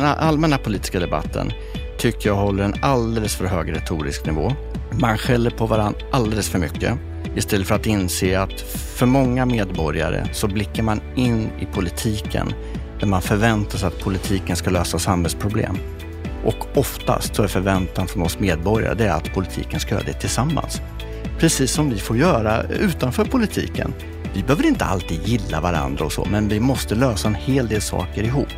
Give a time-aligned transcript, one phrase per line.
[0.00, 1.52] den allmänna politiska debatten
[1.98, 4.52] tycker jag håller en alldeles för hög retorisk nivå.
[4.90, 6.98] Man skäller på varandra alldeles för mycket
[7.36, 8.60] istället för att inse att
[8.96, 12.54] för många medborgare så blickar man in i politiken
[13.00, 15.78] där man förväntar sig att politiken ska lösa samhällsproblem.
[16.44, 20.12] Och oftast så är förväntan från oss medborgare det är att politiken ska göra det
[20.12, 20.80] tillsammans.
[21.38, 23.94] Precis som vi får göra utanför politiken.
[24.34, 27.82] Vi behöver inte alltid gilla varandra och så, men vi måste lösa en hel del
[27.82, 28.48] saker ihop.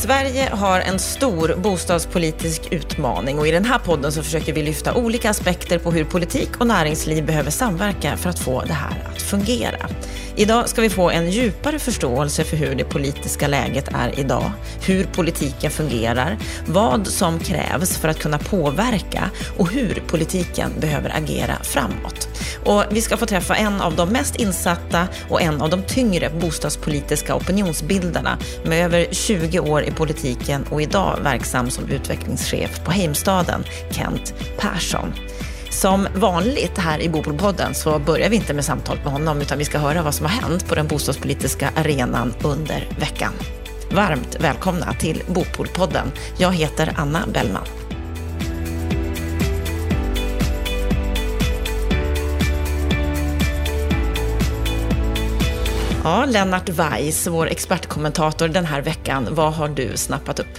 [0.00, 4.94] Sverige har en stor bostadspolitisk utmaning och i den här podden så försöker vi lyfta
[4.94, 9.22] olika aspekter på hur politik och näringsliv behöver samverka för att få det här att
[9.22, 9.88] fungera.
[10.36, 14.52] Idag ska vi få en djupare förståelse för hur det politiska läget är idag,
[14.86, 21.56] hur politiken fungerar, vad som krävs för att kunna påverka och hur politiken behöver agera
[21.62, 22.28] framåt.
[22.64, 26.30] Och vi ska få träffa en av de mest insatta och en av de tyngre
[26.40, 33.64] bostadspolitiska opinionsbildarna med över 20 år i politiken och idag verksam som utvecklingschef på Heimstaden,
[33.90, 35.12] Kent Persson.
[35.70, 39.64] Som vanligt här i Bopolpodden så börjar vi inte med samtal med honom utan vi
[39.64, 43.32] ska höra vad som har hänt på den bostadspolitiska arenan under veckan.
[43.92, 46.12] Varmt välkomna till Bopolpodden.
[46.38, 47.89] Jag heter Anna Bellman.
[56.04, 59.28] Ja, Lennart Weiss, vår expertkommentator den här veckan.
[59.30, 60.58] Vad har du snappat upp?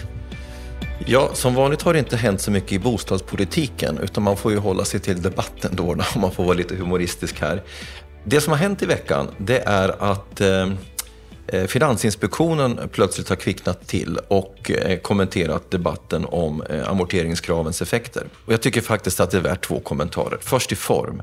[1.05, 4.57] Ja, som vanligt har det inte hänt så mycket i bostadspolitiken, utan man får ju
[4.57, 7.63] hålla sig till debatten då, om man får vara lite humoristisk här.
[8.23, 10.71] Det som har hänt i veckan, det är att eh,
[11.47, 18.23] eh Finansinspektionen plötsligt har kvicknat till och eh, kommenterat debatten om eh, amorteringskravens effekter.
[18.45, 20.37] Och jag tycker faktiskt att det är värt två kommentarer.
[20.41, 21.21] Först i form.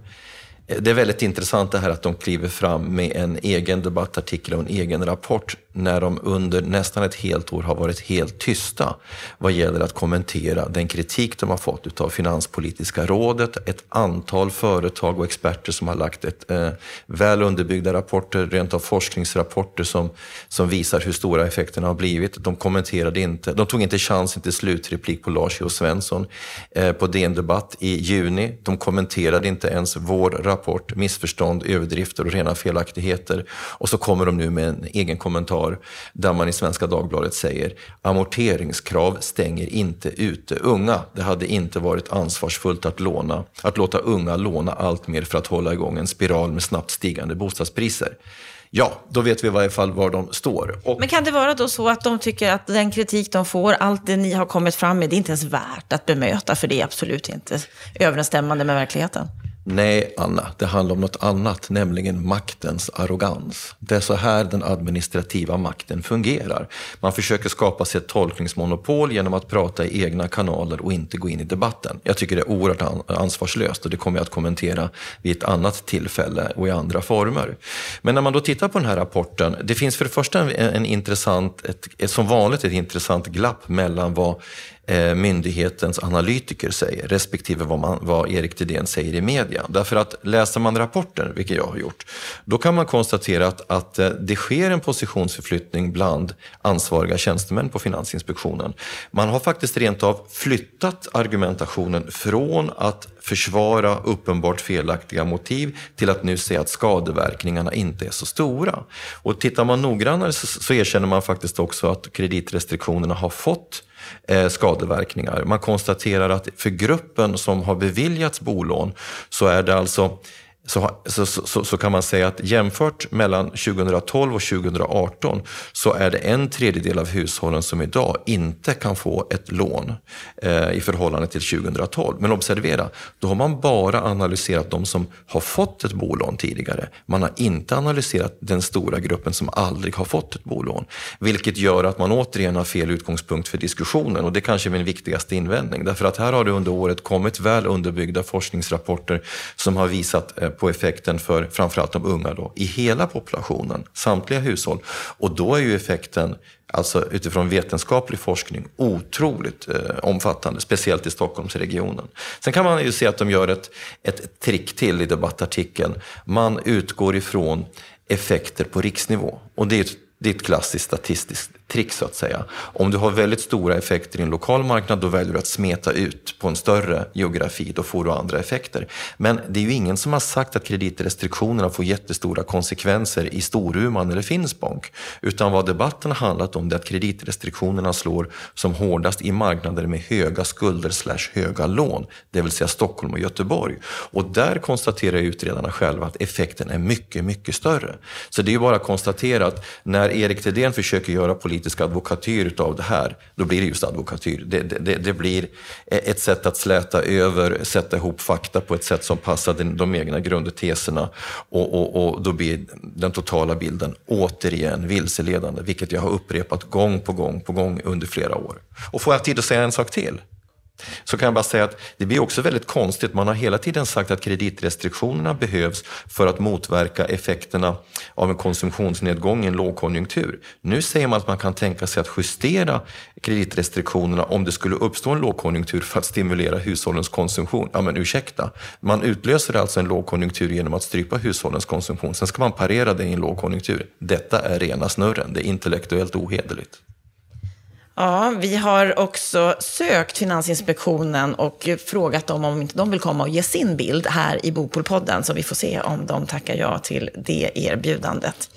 [0.69, 4.61] Det är väldigt intressant det här att de kliver fram med en egen debattartikel och
[4.61, 8.97] en egen rapport när de under nästan ett helt år har varit helt tysta
[9.39, 15.19] vad gäller att kommentera den kritik de har fått av Finanspolitiska rådet, ett antal företag
[15.19, 16.69] och experter som har lagt ett eh,
[17.07, 20.11] väl underbyggda rapporter, rent av forskningsrapporter som,
[20.49, 22.45] som visar hur stora effekterna har blivit.
[22.45, 25.69] De kommenterade inte, de tog inte chansen till slutreplik på Lars J.
[25.69, 26.27] Svensson
[26.71, 28.59] eh, på DN Debatt i juni.
[28.63, 33.45] De kommenterade inte ens vår rapport, missförstånd, överdrifter och rena felaktigheter.
[33.51, 35.79] Och så kommer de nu med en egen kommentar svar
[36.13, 41.01] där man i Svenska Dagbladet säger amorteringskrav stänger inte ute unga.
[41.13, 45.47] Det hade inte varit ansvarsfullt att låna, att låta unga låna allt mer för att
[45.47, 48.17] hålla igång en spiral med snabbt stigande bostadspriser.
[48.71, 50.81] Ja, då vet vi i varje fall var de står.
[50.85, 51.01] Och...
[51.01, 54.07] Men kan det vara då så att de tycker att den kritik de får, allt
[54.07, 56.81] det ni har kommit fram med, det är inte ens värt att bemöta, för det
[56.81, 57.59] är absolut inte
[58.01, 59.29] överensstämmande med verkligheten?
[59.71, 63.75] Nej, Anna, det handlar om något annat, nämligen maktens arrogans.
[63.79, 66.69] Det är så här den administrativa makten fungerar.
[67.01, 71.29] Man försöker skapa sig ett tolkningsmonopol genom att prata i egna kanaler och inte gå
[71.29, 72.01] in i debatten.
[72.03, 74.91] Jag tycker det är oerhört ansvarslöst och det kommer jag att kommentera
[75.23, 77.57] vid ett annat tillfälle och i andra former.
[78.03, 80.75] Men när man då tittar på den här rapporten, det finns för det första en,
[80.75, 84.43] en intressant, ett, som vanligt ett intressant glapp mellan vad
[84.91, 89.67] Eh, myndighetens analytiker säger, respektive vad, man, vad Erik Thedéen säger i media.
[89.69, 92.07] Därför att läser man rapporten, vilket jag har gjort,
[92.45, 97.79] då kan man konstatera att, att eh, det sker en positionsförflyttning bland ansvariga tjänstemän på
[97.79, 98.73] Finansinspektionen.
[99.11, 106.23] Man har faktiskt rent av flyttat argumentationen från att försvara uppenbart felaktiga motiv till att
[106.23, 108.85] nu säga att skadeverkningarna inte är så stora.
[109.23, 113.83] Och tittar man noggrannare så, så erkänner man faktiskt också att kreditrestriktionerna har fått
[114.29, 115.45] Eh, skadeverkningar.
[115.45, 118.93] Man konstaterar att för gruppen som har beviljats bolån
[119.29, 120.19] så är det alltså
[120.69, 125.43] så, så, så, så, kan man säga att jämfört mellan 2012 och 2018
[125.73, 129.93] så är det en tredjedel av hushållen som idag inte kan få ett lån
[130.43, 132.17] eh, i förhållande till 2012.
[132.21, 136.89] Men observera, då har man bara analyserat de som har fått ett bolån tidigare.
[137.07, 140.85] Man har inte analyserat den stora gruppen som aldrig har fått ett bolån.
[141.21, 144.85] Vilket gör att man återigen har fel utgångspunkt för diskussionen och det kanske är min
[144.85, 145.85] viktigaste invändning.
[145.85, 149.23] Därför att här har det under året kommit väl underbyggda forskningsrapporter
[149.57, 154.41] som har visat eh, på effekten för framförallt de unga då, i hela populationen, samtliga
[154.41, 154.79] hushåll.
[155.19, 156.37] Och då är ju effekten,
[156.73, 162.09] alltså utifrån vetenskaplig forskning, otroligt eh, omfattande, speciellt i Stockholmsregionen.
[162.41, 163.71] Sen kan man ju se att de gör ett,
[164.03, 165.95] ett trick till i debattartikeln.
[166.25, 167.65] Man utgår ifrån
[168.09, 169.39] effekter på riksnivå.
[169.55, 172.45] Och det är ett, det är ett klassiskt statistiskt trick så att säga.
[172.53, 175.93] Om du har väldigt stora effekter i en lokal marknad, då väljer du att smeta
[175.93, 177.73] ut på en större geografi.
[177.75, 178.89] Då får du andra effekter.
[179.17, 184.11] Men det är ju ingen som har sagt att kreditrestriktionerna får jättestora konsekvenser i Storuman
[184.11, 184.81] eller Finspång.
[185.23, 190.01] Utan vad debatten har handlat om är att kreditrestriktionerna slår som hårdast i marknader med
[190.01, 193.77] höga skulder slash höga lån, det vill säga Stockholm och Göteborg.
[193.85, 197.95] Och där konstaterar utredarna själva att effekten är mycket, mycket större.
[198.31, 201.81] Så det är ju bara att konstatera att när när Erik Thedéen försöker göra politisk
[201.81, 204.45] advokatyr av det här, då blir det just advokatyr.
[204.47, 205.47] Det, det, det blir
[205.87, 209.95] ett sätt att släta över, sätta ihop fakta på ett sätt som passar de, de
[209.95, 211.09] egna grundteserna
[211.49, 217.01] och, och, och då blir den totala bilden återigen vilseledande, vilket jag har upprepat gång
[217.01, 218.57] på gång på gång under flera år.
[218.91, 220.21] Och får jag tid att säga en sak till?
[221.05, 223.15] Så kan jag bara säga att det blir också väldigt konstigt.
[223.15, 227.77] Man har hela tiden sagt att kreditrestriktionerna behövs för att motverka effekterna
[228.15, 230.41] av en konsumtionsnedgång i en lågkonjunktur.
[230.61, 232.81] Nu säger man att man kan tänka sig att justera
[233.23, 237.69] kreditrestriktionerna om det skulle uppstå en lågkonjunktur för att stimulera hushållens konsumtion.
[237.73, 242.15] Ja men ursäkta, man utlöser alltså en lågkonjunktur genom att strypa hushållens konsumtion.
[242.15, 243.87] Sen ska man parera det i en lågkonjunktur.
[243.99, 246.79] Detta är rena snurren, det är intellektuellt ohederligt.
[248.01, 253.29] Ja, vi har också sökt Finansinspektionen och frågat dem om inte de vill komma och
[253.29, 257.11] ge sin bild här i Bopolpodden, så vi får se om de tackar ja till
[257.15, 258.51] det erbjudandet.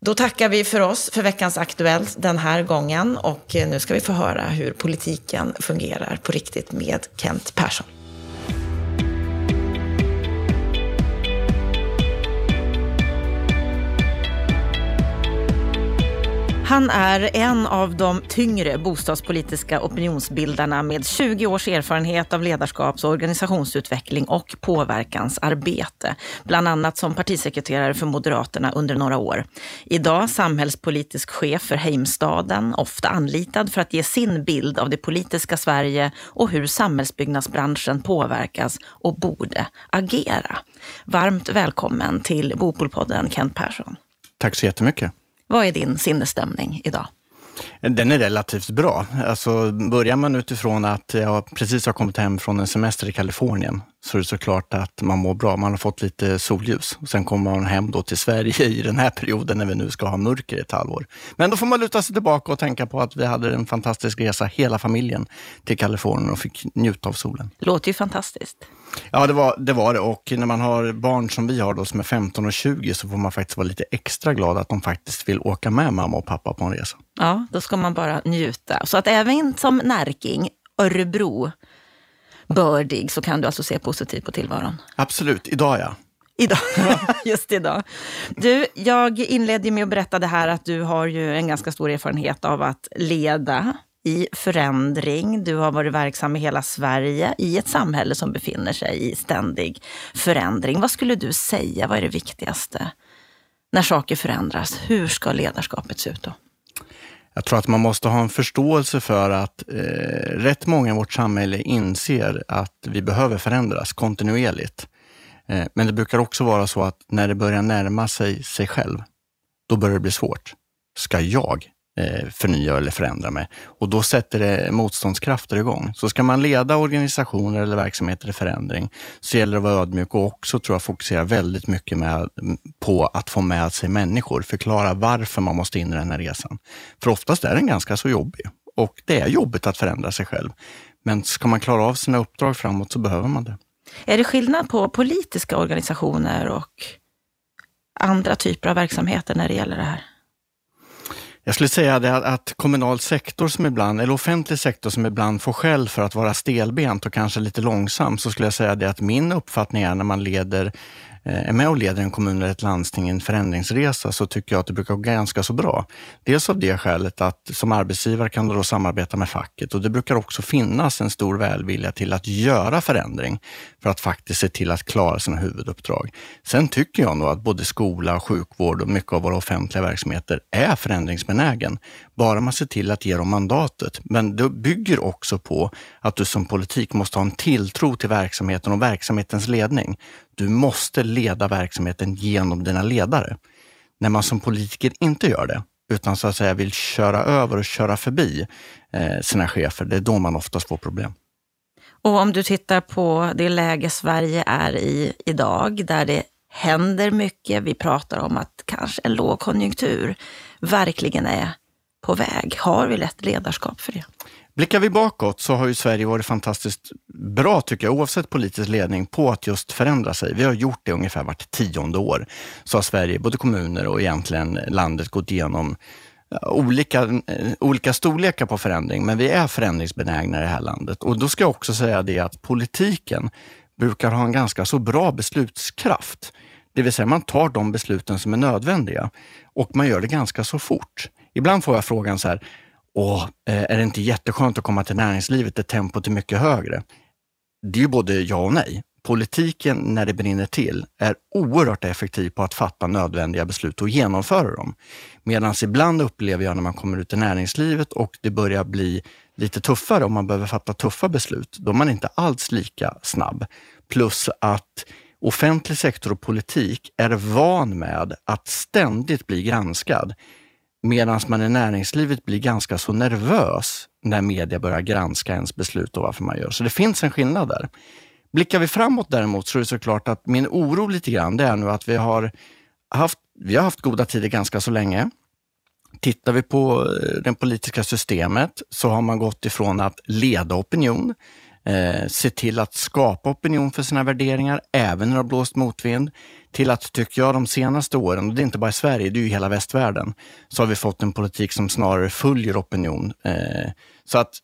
[0.00, 4.00] Då tackar vi för oss för veckans Aktuellt den här gången och nu ska vi
[4.00, 7.86] få höra hur politiken fungerar på riktigt med Kent Persson.
[16.70, 23.10] Han är en av de tyngre bostadspolitiska opinionsbildarna med 20 års erfarenhet av ledarskaps och
[23.10, 26.16] organisationsutveckling och påverkansarbete.
[26.44, 29.44] Bland annat som partisekreterare för Moderaterna under några år.
[29.84, 35.56] Idag samhällspolitisk chef för Heimstaden, ofta anlitad för att ge sin bild av det politiska
[35.56, 40.58] Sverige och hur samhällsbyggnadsbranschen påverkas och borde agera.
[41.04, 43.96] Varmt välkommen till Bopolpodden Kent Persson.
[44.38, 45.12] Tack så jättemycket.
[45.50, 47.06] Vad är din sinnesstämning idag?
[47.80, 49.06] Den är relativt bra.
[49.26, 53.82] Alltså, börjar man utifrån att jag precis har kommit hem från en semester i Kalifornien
[54.04, 55.56] så är det såklart att man mår bra.
[55.56, 56.98] Man har fått lite solljus.
[57.00, 59.90] Och sen kommer man hem då till Sverige i den här perioden när vi nu
[59.90, 61.06] ska ha mörker i ett halvår.
[61.36, 64.20] Men då får man luta sig tillbaka och tänka på att vi hade en fantastisk
[64.20, 65.26] resa, hela familjen,
[65.64, 67.50] till Kalifornien och fick njuta av solen.
[67.58, 68.56] Låter ju fantastiskt.
[69.12, 70.00] Ja, det var, det var det.
[70.00, 73.08] Och när man har barn som vi har då, som är 15 och 20, så
[73.08, 76.26] får man faktiskt vara lite extra glad att de faktiskt vill åka med mamma och
[76.26, 76.96] pappa på en resa.
[77.20, 78.86] Ja, då ska man bara njuta.
[78.86, 80.48] Så att även som Närking,
[80.78, 81.50] Örebro,
[82.48, 84.76] bördig, så kan du alltså se positivt på tillvaron?
[84.96, 85.94] Absolut, idag ja.
[86.36, 86.58] Idag,
[87.24, 87.82] just idag.
[88.28, 91.90] Du, jag inledde med att berätta det här att du har ju en ganska stor
[91.90, 95.44] erfarenhet av att leda i förändring.
[95.44, 99.82] Du har varit verksam i hela Sverige i ett samhälle som befinner sig i ständig
[100.14, 100.80] förändring.
[100.80, 102.90] Vad skulle du säga, vad är det viktigaste
[103.72, 104.80] när saker förändras?
[104.86, 106.32] Hur ska ledarskapet se ut då?
[107.34, 109.74] Jag tror att man måste ha en förståelse för att eh,
[110.36, 114.88] rätt många i vårt samhälle inser att vi behöver förändras kontinuerligt.
[115.48, 119.02] Eh, men det brukar också vara så att när det börjar närma sig sig själv,
[119.68, 120.54] då börjar det bli svårt.
[120.98, 121.70] Ska jag
[122.00, 125.92] Eh, förnya eller förändra med Och då sätter det motståndskrafter igång.
[125.94, 130.14] Så ska man leda organisationer eller verksamheter i förändring så gäller det att vara ödmjuk
[130.14, 132.28] och också tror jag fokusera väldigt mycket med,
[132.84, 134.42] på att få med sig människor.
[134.42, 136.58] Förklara varför man måste in i den här resan.
[137.02, 140.50] För oftast är den ganska så jobbig och det är jobbigt att förändra sig själv.
[141.04, 143.58] Men ska man klara av sina uppdrag framåt så behöver man det.
[144.04, 146.84] Är det skillnad på politiska organisationer och
[148.00, 150.04] andra typer av verksamheter när det gäller det här?
[151.44, 155.52] Jag skulle säga det att kommunal sektor som ibland, eller offentlig sektor som ibland får
[155.52, 159.00] skäll för att vara stelbent och kanske lite långsam, så skulle jag säga det att
[159.00, 160.72] min uppfattning är när man leder
[161.24, 164.54] Eh, är med och leder en kommun eller ett landsting i en förändringsresa så tycker
[164.54, 165.86] jag att det brukar gå ganska så bra.
[166.24, 169.90] Dels av det skälet att som arbetsgivare kan du då samarbeta med facket och det
[169.90, 173.40] brukar också finnas en stor välvilja till att göra förändring
[173.82, 176.10] för att faktiskt se till att klara sina huvuduppdrag.
[176.46, 180.76] Sen tycker jag nog att både skola, sjukvård och mycket av våra offentliga verksamheter är
[180.76, 181.78] förändringsbenägen.
[182.20, 184.00] Bara man ser till att ge dem mandatet.
[184.04, 188.72] Men det bygger också på att du som politik måste ha en tilltro till verksamheten
[188.72, 189.98] och verksamhetens ledning.
[190.34, 193.36] Du måste leda verksamheten genom dina ledare.
[194.00, 195.62] När man som politiker inte gör det,
[195.94, 198.46] utan så att säga vill köra över och köra förbi
[198.92, 201.14] eh, sina chefer, det är då man oftast får problem.
[202.02, 207.62] Och om du tittar på det läge Sverige är i idag, där det händer mycket.
[207.62, 210.14] Vi pratar om att kanske en lågkonjunktur
[210.60, 211.54] verkligen är
[212.00, 212.56] på väg?
[212.58, 214.04] Har vi rätt ledarskap för det?
[214.54, 219.06] Blickar vi bakåt så har ju Sverige varit fantastiskt bra, tycker jag, oavsett politisk ledning,
[219.06, 220.34] på att just förändra sig.
[220.34, 222.26] Vi har gjort det ungefär vart tionde år.
[222.64, 225.76] Så har Sverige, både kommuner och egentligen landet, gått igenom
[226.34, 231.02] eh, olika, eh, olika storlekar på förändring, men vi är förändringsbenägna i det här landet.
[231.02, 233.30] Och då ska jag också säga det att politiken
[233.80, 236.32] brukar ha en ganska så bra beslutskraft.
[236.74, 239.10] Det vill säga man tar de besluten som är nödvändiga
[239.54, 241.08] och man gör det ganska så fort.
[241.34, 242.40] Ibland får jag frågan så här,
[242.94, 246.82] Åh, eh, är det inte jätteskönt att komma till näringslivet där tempot är mycket högre?
[247.62, 248.82] Det är ju både ja och nej.
[249.02, 254.56] Politiken, när det brinner till, är oerhört effektiv på att fatta nödvändiga beslut och genomföra
[254.56, 254.74] dem.
[255.22, 259.02] Medan ibland upplever jag när man kommer ut i näringslivet och det börjar bli
[259.36, 263.44] lite tuffare och man behöver fatta tuffa beslut, då är man inte alls lika snabb.
[263.88, 264.86] Plus att
[265.20, 270.14] offentlig sektor och politik är van med att ständigt bli granskad.
[270.82, 276.02] Medan man i näringslivet blir ganska så nervös när media börjar granska ens beslut och
[276.02, 276.50] varför man gör.
[276.50, 277.68] Så det finns en skillnad där.
[278.32, 281.56] Blickar vi framåt däremot så är det såklart att min oro lite grann, det är
[281.56, 282.32] nu att vi har
[282.94, 285.10] haft, vi har haft goda tider ganska så länge.
[286.00, 291.14] Tittar vi på eh, det politiska systemet så har man gått ifrån att leda opinion,
[291.64, 296.10] eh, se till att skapa opinion för sina värderingar, även när det har blåst motvind,
[296.52, 299.18] till att, tycker jag, de senaste åren, och det är inte bara i Sverige, det
[299.18, 300.14] är ju hela västvärlden,
[300.48, 303.12] så har vi fått en politik som snarare följer opinion.
[303.24, 303.70] Eh,
[304.04, 304.38] så att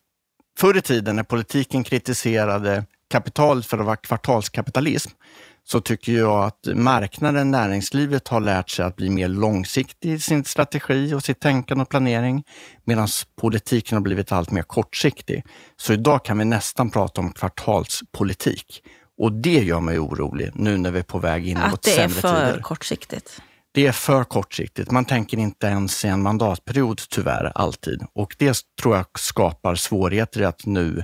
[0.57, 5.11] förr i tiden när politiken kritiserade kapitalet för att vara kvartalskapitalism,
[5.63, 10.43] så tycker jag att marknaden, näringslivet har lärt sig att bli mer långsiktig i sin
[10.43, 12.43] strategi och sitt tänkande och planering,
[12.85, 13.07] medan
[13.41, 15.43] politiken har blivit allt mer kortsiktig.
[15.77, 18.83] Så idag kan vi nästan prata om kvartalspolitik.
[19.17, 22.13] Och det gör mig orolig nu när vi är på väg in mot sämre tider.
[22.13, 23.41] Att det är för kortsiktigt?
[23.71, 24.91] Det är för kortsiktigt.
[24.91, 28.03] Man tänker inte ens i en mandatperiod tyvärr alltid.
[28.13, 31.03] Och det tror jag skapar svårigheter i att nu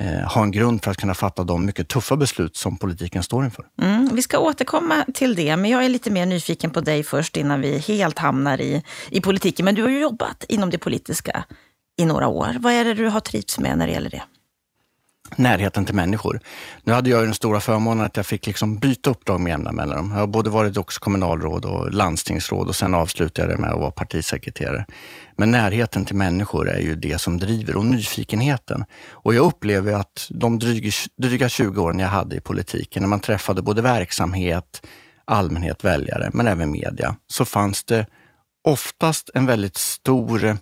[0.00, 3.44] eh, ha en grund för att kunna fatta de mycket tuffa beslut som politiken står
[3.44, 3.64] inför.
[3.82, 7.36] Mm, vi ska återkomma till det, men jag är lite mer nyfiken på dig först
[7.36, 9.64] innan vi helt hamnar i, i politiken.
[9.64, 11.44] Men du har ju jobbat inom det politiska
[11.98, 12.56] i några år.
[12.58, 14.22] Vad är det du har trivts med när det gäller det?
[15.36, 16.40] Närheten till människor.
[16.82, 20.10] Nu hade jag den stora förmånen att jag fick liksom byta uppdrag med jämna mellanrum.
[20.10, 23.80] Jag har både varit också kommunalråd och landstingsråd och sen avslutade jag det med att
[23.80, 24.86] vara partisekreterare.
[25.36, 28.84] Men närheten till människor är ju det som driver och nyfikenheten.
[29.10, 33.20] Och jag upplever att de dryga, dryga 20 åren jag hade i politiken, när man
[33.20, 34.86] träffade både verksamhet,
[35.24, 38.06] allmänhet, väljare, men även media, så fanns det
[38.64, 40.56] oftast en väldigt stor eh,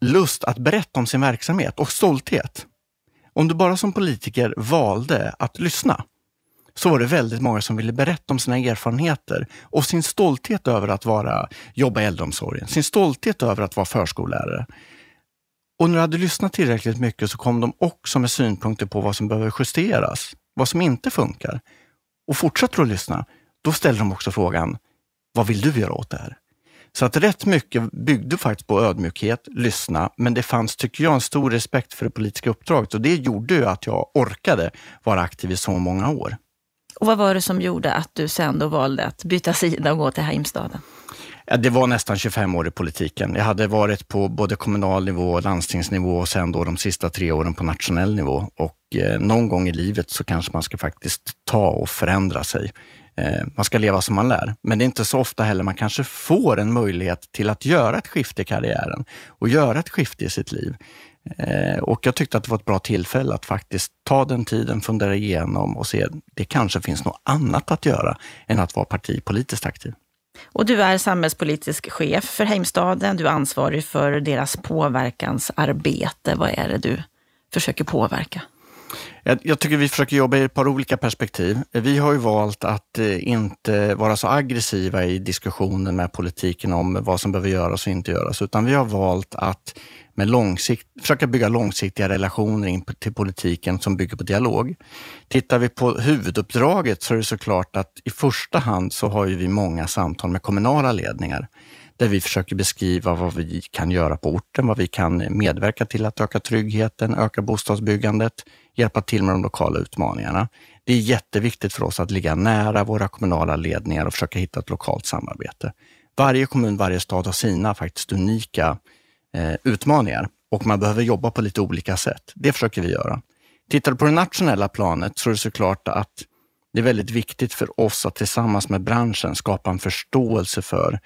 [0.00, 2.66] lust att berätta om sin verksamhet och stolthet.
[3.38, 6.04] Om du bara som politiker valde att lyssna,
[6.74, 10.88] så var det väldigt många som ville berätta om sina erfarenheter och sin stolthet över
[10.88, 14.66] att vara, jobba i äldreomsorgen, sin stolthet över att vara förskollärare.
[15.78, 19.16] Och när du hade lyssnat tillräckligt mycket så kom de också med synpunkter på vad
[19.16, 21.60] som behöver justeras, vad som inte funkar.
[22.28, 23.24] Och fortsätter du att lyssna,
[23.64, 24.78] då ställer de också frågan,
[25.32, 26.36] vad vill du göra åt det här?
[26.92, 31.20] Så att rätt mycket byggde faktiskt på ödmjukhet, lyssna, men det fanns, tycker jag, en
[31.20, 34.70] stor respekt för det politiska uppdraget och det gjorde ju att jag orkade
[35.04, 36.36] vara aktiv i så många år.
[37.00, 39.98] Och vad var det som gjorde att du sen då valde att byta sida och
[39.98, 40.80] gå till Heimstaden?
[41.58, 43.34] Det var nästan 25 år i politiken.
[43.34, 47.54] Jag hade varit på både kommunal nivå, landstingsnivå och sen då de sista tre åren
[47.54, 48.50] på nationell nivå.
[48.58, 52.72] Och eh, någon gång i livet så kanske man ska faktiskt ta och förändra sig.
[53.18, 54.54] Eh, man ska leva som man lär.
[54.62, 57.98] Men det är inte så ofta heller man kanske får en möjlighet till att göra
[57.98, 60.76] ett skifte i karriären och göra ett skifte i sitt liv.
[61.38, 64.80] Eh, och jag tyckte att det var ett bra tillfälle att faktiskt ta den tiden,
[64.80, 69.66] fundera igenom och se det kanske finns något annat att göra än att vara partipolitiskt
[69.66, 69.94] aktiv.
[70.46, 73.16] Och du är samhällspolitisk chef för Heimstaden.
[73.16, 76.34] Du är ansvarig för deras påverkansarbete.
[76.36, 77.02] Vad är det du
[77.52, 78.42] försöker påverka?
[79.22, 81.58] Jag, jag, tycker vi försöker jobba i ett par olika perspektiv.
[81.72, 86.98] Vi har ju valt att eh, inte vara så aggressiva i diskussionen med politiken om
[87.00, 89.78] vad som behöver göras och inte göras, utan vi har valt att
[90.18, 94.74] med långsikt, försöka bygga långsiktiga relationer in till politiken som bygger på dialog.
[95.28, 99.48] Tittar vi på huvuduppdraget så är det såklart att i första hand så har vi
[99.48, 101.48] många samtal med kommunala ledningar
[101.98, 106.06] där vi försöker beskriva vad vi kan göra på orten, vad vi kan medverka till
[106.06, 108.32] att öka tryggheten, öka bostadsbyggandet,
[108.78, 110.48] hjälpa till med de lokala utmaningarna.
[110.84, 114.70] Det är jätteviktigt för oss att ligga nära våra kommunala ledningar och försöka hitta ett
[114.70, 115.72] lokalt samarbete.
[116.16, 118.78] Varje kommun, varje stad har sina faktiskt unika
[119.36, 122.32] eh, utmaningar och man behöver jobba på lite olika sätt.
[122.34, 123.22] Det försöker vi göra.
[123.70, 126.24] Tittar du på det nationella planet så är det såklart att
[126.72, 130.98] det är väldigt viktigt för oss att tillsammans med branschen skapa en förståelse för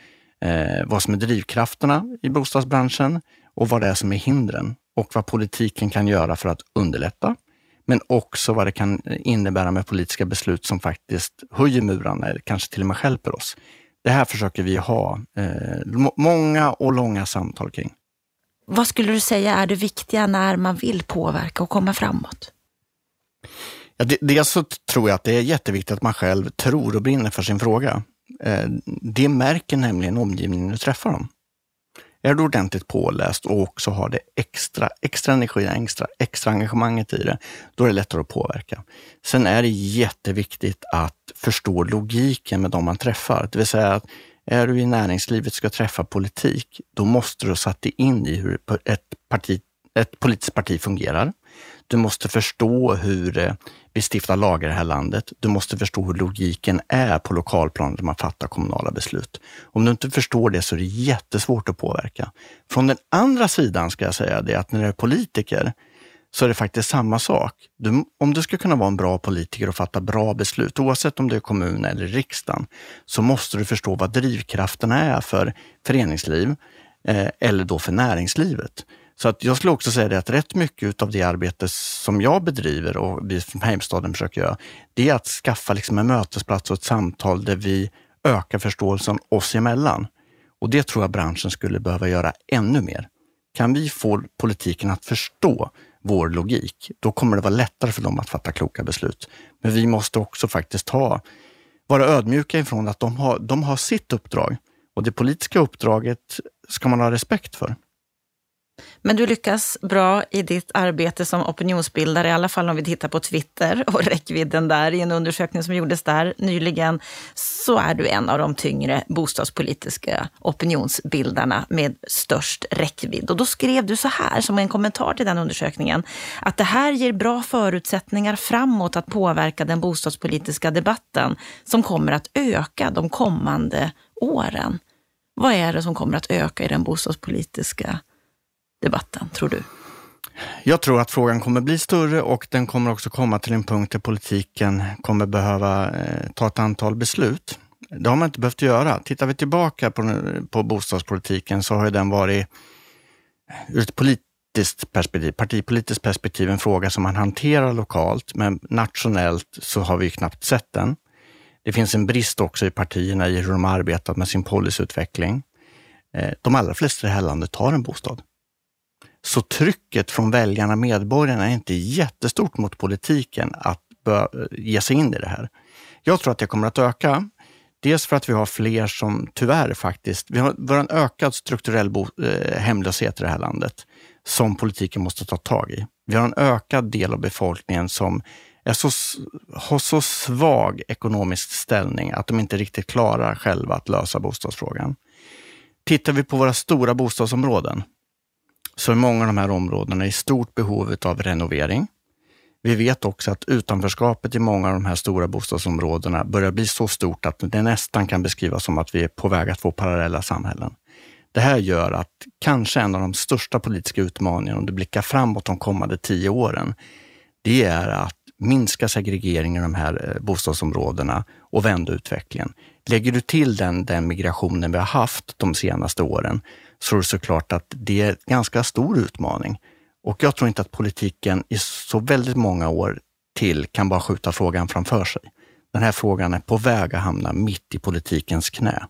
[0.45, 3.21] eh, vad som är drivkrafterna i bostadsbranschen
[3.55, 7.37] och vad det är som är hindren och vad politiken kan göra för att underlätta.
[7.85, 12.73] Men också vad det kan innebära med politiska beslut som faktiskt höjer murarna eller kanske
[12.73, 13.57] till och med skälper oss.
[14.05, 17.93] Det här försöker vi ha eh, många och långa samtal kring.
[18.67, 22.53] Vad skulle du säga är det viktiga när man vill påverka och komma framåt?
[23.97, 27.31] Ja, dels så tror jag att det är jätteviktigt att man själv tror och brinner
[27.31, 28.03] för sin fråga.
[28.43, 28.67] Eh,
[29.03, 31.29] det märker nämligen omgivningen när du träffar dem.
[32.23, 37.17] Är du ordentligt påläst och också har det extra, extra energi, extra, extra engagemanget i
[37.17, 37.39] det,
[37.75, 38.83] då är det lättare att påverka.
[39.25, 43.49] Sen är det jätteviktigt att förstå logiken med de man träffar.
[43.53, 44.07] Det vill säga att
[44.47, 48.35] är du i näringslivet ska träffa politik, då måste du ha satt dig in i
[48.35, 49.61] hur ett, parti,
[49.95, 51.33] ett politiskt parti fungerar.
[51.87, 53.53] Du måste förstå hur eh,
[53.93, 55.33] vi stiftar lagar i det här landet.
[55.41, 59.41] Du måste förstå hur logiken är på lokalplanet när man fattar kommunala beslut.
[59.63, 62.33] Om du inte förstår det så är det jättesvårt att påverka.
[62.71, 65.73] Från den andra sidan ska jag säga det att när du är politiker
[66.35, 67.55] så är det faktiskt samma sak.
[67.79, 71.29] Du, om du ska kunna vara en bra politiker och fatta bra beslut, oavsett om
[71.29, 72.67] det är kommun eller riksdagen,
[73.07, 75.55] så måste du förstå vad drivkrafterna är för
[75.87, 76.57] föreningsliv
[77.09, 78.85] eh, eller då för näringslivet.
[79.17, 82.45] Så att jag skulle också säga det att rätt mycket av det arbete som jag
[82.45, 84.57] bedriver och vi från Heimstaden försöker göra,
[84.95, 87.91] det är att skaffa liksom en mötesplats och ett samtal där vi
[88.25, 90.07] ökar förståelsen oss emellan.
[90.61, 93.09] Och det tror jag branschen skulle behöva göra ännu mer.
[93.55, 95.71] Kan vi få politiken att förstå
[96.03, 99.29] vår logik, då kommer det vara lättare för dem att fatta kloka beslut.
[99.63, 101.21] Men vi måste också faktiskt ha,
[101.87, 104.57] vara ödmjuka ifrån att de har, de har sitt uppdrag
[104.97, 107.77] och det politiska uppdraget ska man ha respekt för.
[109.03, 113.09] Men du lyckas bra i ditt arbete som opinionsbildare, i alla fall om vi tittar
[113.09, 114.93] på Twitter och räckvidden där.
[114.93, 117.01] I en undersökning som gjordes där nyligen
[117.35, 123.31] så är du en av de tyngre bostadspolitiska opinionsbildarna med störst räckvidd.
[123.31, 126.03] Och då skrev du så här, som en kommentar till den undersökningen,
[126.41, 132.31] att det här ger bra förutsättningar framåt att påverka den bostadspolitiska debatten som kommer att
[132.35, 134.79] öka de kommande åren.
[135.35, 138.01] Vad är det som kommer att öka i den bostadspolitiska
[138.83, 139.63] debatten, tror du?
[140.65, 143.93] Jag tror att frågan kommer bli större och den kommer också komma till en punkt
[143.93, 147.59] där politiken kommer behöva eh, ta ett antal beslut.
[147.91, 148.99] Det har man inte behövt göra.
[148.99, 152.47] Tittar vi tillbaka på, på bostadspolitiken så har den varit
[153.51, 159.59] eh, ur ett politiskt perspektiv, partipolitiskt perspektiv en fråga som man hanterar lokalt, men nationellt
[159.63, 160.97] så har vi knappt sett den.
[161.65, 165.43] Det finns en brist också i partierna i hur de har arbetat med sin policyutveckling.
[166.17, 168.23] Eh, de allra flesta i det här landet har en bostad.
[169.25, 173.81] Så trycket från väljarna, medborgarna, är inte jättestort mot politiken att
[174.51, 175.49] ge sig in i det här.
[176.03, 177.29] Jag tror att det kommer att öka.
[177.83, 181.35] Dels för att vi har fler som tyvärr faktiskt, vi har, vi har en ökad
[181.35, 183.87] strukturell bo, eh, hemlöshet i det här landet
[184.27, 185.87] som politiken måste ta tag i.
[186.07, 188.23] Vi har en ökad del av befolkningen som
[188.65, 188.91] är så,
[189.55, 194.97] har så svag ekonomisk ställning att de inte riktigt klarar själva att lösa bostadsfrågan.
[195.87, 197.83] Tittar vi på våra stora bostadsområden
[198.77, 201.87] så är många av de här områdena i stort behov av renovering.
[202.63, 206.89] Vi vet också att utanförskapet i många av de här stora bostadsområdena börjar bli så
[206.89, 210.23] stort att det nästan kan beskrivas som att vi är på väg att få parallella
[210.23, 210.75] samhällen.
[211.33, 215.45] Det här gör att kanske en av de största politiska utmaningarna om du blickar framåt
[215.45, 216.75] de kommande tio åren,
[217.43, 222.53] det är att minska segregeringen i de här eh, bostadsområdena och vända utvecklingen.
[222.89, 226.41] Lägger du till den, den migrationen vi har haft de senaste åren
[226.83, 229.59] så är det såklart att det är en ganska stor utmaning.
[230.05, 233.01] Och jag tror inte att politiken i så väldigt många år
[233.35, 235.23] till kan bara skjuta frågan framför sig.
[235.73, 238.87] Den här frågan är på väg att hamna mitt i politikens knä.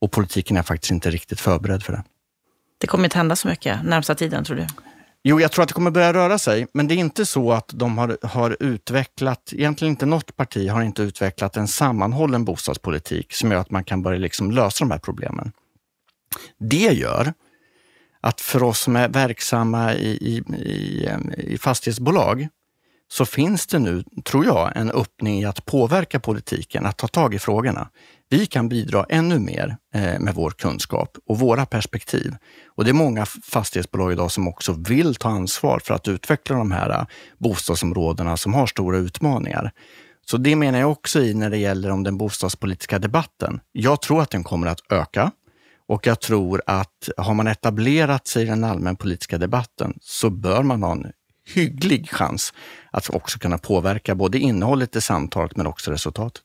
[0.00, 2.04] Och politiken är faktiskt inte riktigt förberedd för det.
[2.78, 4.66] Det kommer inte hända så mycket närmsta tiden, tror du?
[5.22, 7.70] Jo, jag tror att det kommer börja röra sig, men det är inte så att
[7.74, 13.52] de har, har utvecklat, egentligen inte något parti har inte utvecklat en sammanhållen bostadspolitik som
[13.52, 15.52] gör att man kan börja liksom lösa de här problemen.
[16.58, 17.32] Det gör
[18.20, 22.48] att för oss som är verksamma i, i, i, i fastighetsbolag
[23.12, 27.34] så finns det nu, tror jag, en öppning i att påverka politiken, att ta tag
[27.34, 27.88] i frågorna.
[28.28, 32.34] Vi kan bidra ännu mer eh, med vår kunskap och våra perspektiv.
[32.66, 36.70] Och det är många fastighetsbolag idag som också vill ta ansvar för att utveckla de
[36.70, 37.04] här eh,
[37.38, 39.72] bostadsområdena som har stora utmaningar.
[40.26, 43.60] Så det menar jag också i när det gäller om den bostadspolitiska debatten.
[43.72, 45.30] Jag tror att den kommer att öka.
[45.90, 50.82] Och jag tror att har man etablerat sig i den allmänpolitiska debatten så bör man
[50.82, 51.12] ha en
[51.54, 52.52] hygglig chans
[52.90, 56.42] att också kunna påverka både innehållet i samtalet men också resultatet.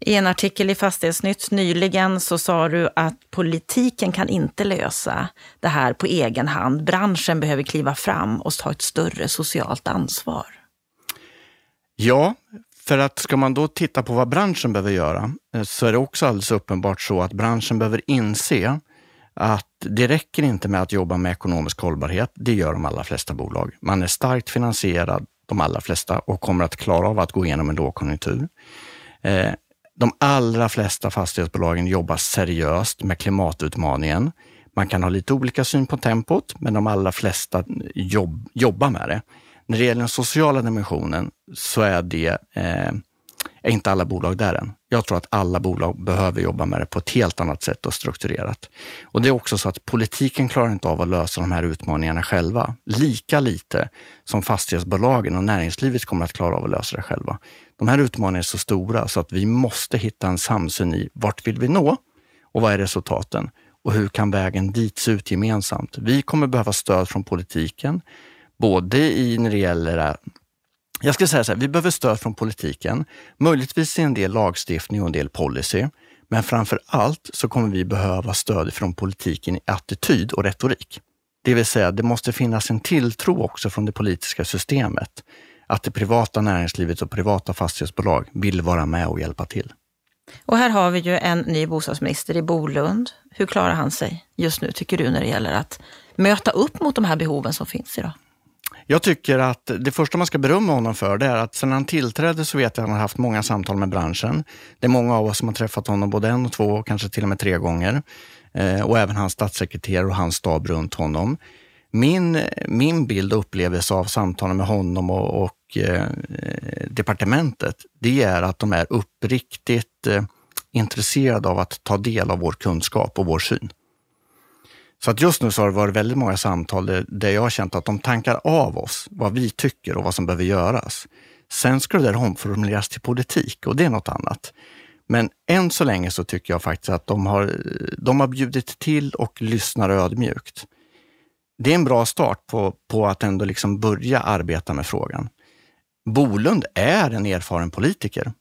[0.00, 5.28] I en artikel i Fastighetsnytt nyligen så sa du att politiken kan inte lösa
[5.60, 6.84] det här på egen hand.
[6.84, 10.46] Branschen behöver kliva fram och ta ett större socialt ansvar.
[11.96, 12.34] Ja,
[12.88, 15.98] för att ska man då titta på vad branschen behöver göra eh, så är det
[15.98, 18.80] också alldeles uppenbart så att branschen behöver inse
[19.34, 22.32] att det räcker inte med att jobba med ekonomisk hållbarhet.
[22.34, 23.74] Det gör de allra flesta bolag.
[23.82, 27.70] Man är starkt finansierad, de allra flesta, och kommer att klara av att gå igenom
[27.70, 28.48] en lågkonjunktur.
[29.22, 29.52] Eh,
[29.96, 34.32] de allra flesta fastighetsbolagen jobbar seriöst med klimatutmaningen.
[34.76, 39.08] Man kan ha lite olika syn på tempot, men de allra flesta jobb, jobbar med
[39.08, 39.22] det.
[39.68, 42.92] När det gäller den sociala dimensionen så är det eh,
[43.62, 44.72] är inte alla bolag där än.
[44.88, 47.94] Jag tror att alla bolag behöver jobba med det på ett helt annat sätt och
[47.94, 48.70] strukturerat.
[49.04, 52.22] Och det är också så att politiken klarar inte av att lösa de här utmaningarna
[52.22, 52.74] själva.
[52.86, 53.88] Lika lite
[54.24, 57.38] som fastighetsbolagen och näringslivet kommer att klara av att lösa det själva.
[57.78, 61.46] De här utmaningarna är så stora så att vi måste hitta en samsyn i vart
[61.46, 61.96] vill vi nå
[62.52, 63.50] och vad är resultaten?
[63.84, 65.98] Och hur kan vägen dit se ut gemensamt?
[65.98, 68.00] Vi kommer behöva stöd från politiken,
[68.58, 70.14] både i när det gäller eh,
[71.00, 73.04] jag ska säga så här, vi behöver stöd från politiken,
[73.38, 75.86] möjligtvis i en del lagstiftning och en del policy.
[76.28, 81.00] Men framför allt så kommer vi behöva stöd från politiken i attityd och retorik.
[81.44, 85.22] Det vill säga, det måste finnas en tilltro också från det politiska systemet
[85.66, 89.72] att det privata näringslivet och privata fastighetsbolag vill vara med och hjälpa till.
[90.46, 93.10] Och här har vi ju en ny bostadsminister i Bolund.
[93.30, 95.80] Hur klarar han sig just nu, tycker du, när det gäller att
[96.16, 98.12] möta upp mot de här behoven som finns idag?
[98.90, 101.84] Jag tycker att det första man ska berömma honom för det är att sedan han
[101.84, 104.44] tillträdde så vet jag att han har haft många samtal med branschen.
[104.80, 107.08] Det är många av oss som har träffat honom både en och två och kanske
[107.08, 108.02] till och med tre gånger.
[108.54, 111.36] Eh, och även hans statssekreterare och hans stab runt honom.
[111.90, 116.06] Min, min bild och upplevelse av samtalen med honom och, och eh,
[116.90, 120.22] departementet, det är att de är uppriktigt eh,
[120.72, 123.70] intresserade av att ta del av vår kunskap och vår syn.
[125.04, 127.74] Så att just nu så har det varit väldigt många samtal där, jag har känt
[127.74, 131.06] att de tankar av oss vad vi tycker och vad som behöver göras.
[131.52, 134.52] Sen ska det där omformuleras till politik och det är något annat.
[135.08, 137.52] Men än så länge så tycker jag faktiskt att de har,
[137.98, 140.66] de har bjudit till och lyssnar ödmjukt.
[141.62, 145.28] Det är en bra start på, på att ändå liksom börja arbeta med frågan.
[146.10, 148.32] Bolund är en erfaren politiker.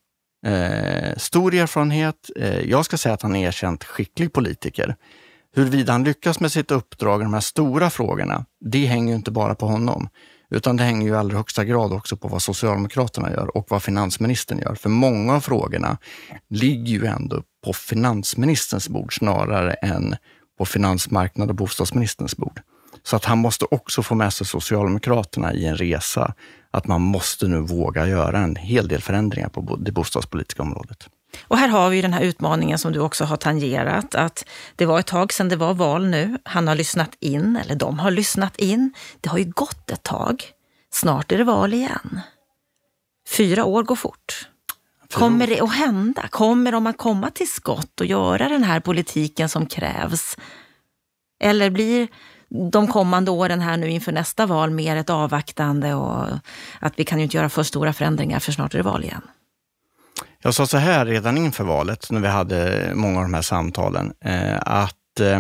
[0.46, 2.30] Eh, stor erfarenhet.
[2.36, 4.96] Eh, jag ska säga att han är erkänt skicklig politiker.
[5.56, 9.32] Huruvida han lyckas med sitt uppdrag, i de här stora frågorna, det hänger ju inte
[9.32, 10.10] bara på honom.
[10.50, 13.84] Utan det hänger ju i allra högsta grad också på vad Socialdemokraterna gör och vad
[13.84, 14.76] finansministern gör.
[14.76, 15.98] För många av frågorna
[16.50, 20.16] ligger ju ändå på finansministerns bord snarare än
[20.58, 22.62] på finansmarknad och bostadsministerns bord.
[23.04, 26.34] Så att han måste också få med sig Socialdemokraterna i en resa.
[26.72, 31.10] Att man måste nu våga göra en hel del förändringar på det bostadspolitiska området.
[31.48, 35.00] Och här har vi den här utmaningen som du också har tangerat, att det var
[35.00, 36.38] ett tag sedan det var val nu.
[36.44, 38.94] Han har lyssnat in, eller de har lyssnat in.
[39.22, 40.44] Det har ju gått ett tag.
[40.92, 42.20] Snart är det val igen.
[43.30, 44.50] Fyra år går fort.
[45.14, 46.28] Kommer det att hända?
[46.28, 50.38] Kommer de att komma till skott och göra den här politiken som krävs?
[51.40, 52.08] Eller blir
[52.72, 56.26] de kommande åren här nu inför nästa val mer ett avvaktande och
[56.80, 59.22] att vi kan ju inte göra för stora förändringar för snart är det val igen?
[60.48, 64.14] Jag sa så här redan inför valet, när vi hade många av de här samtalen,
[64.22, 65.40] eh, att eh,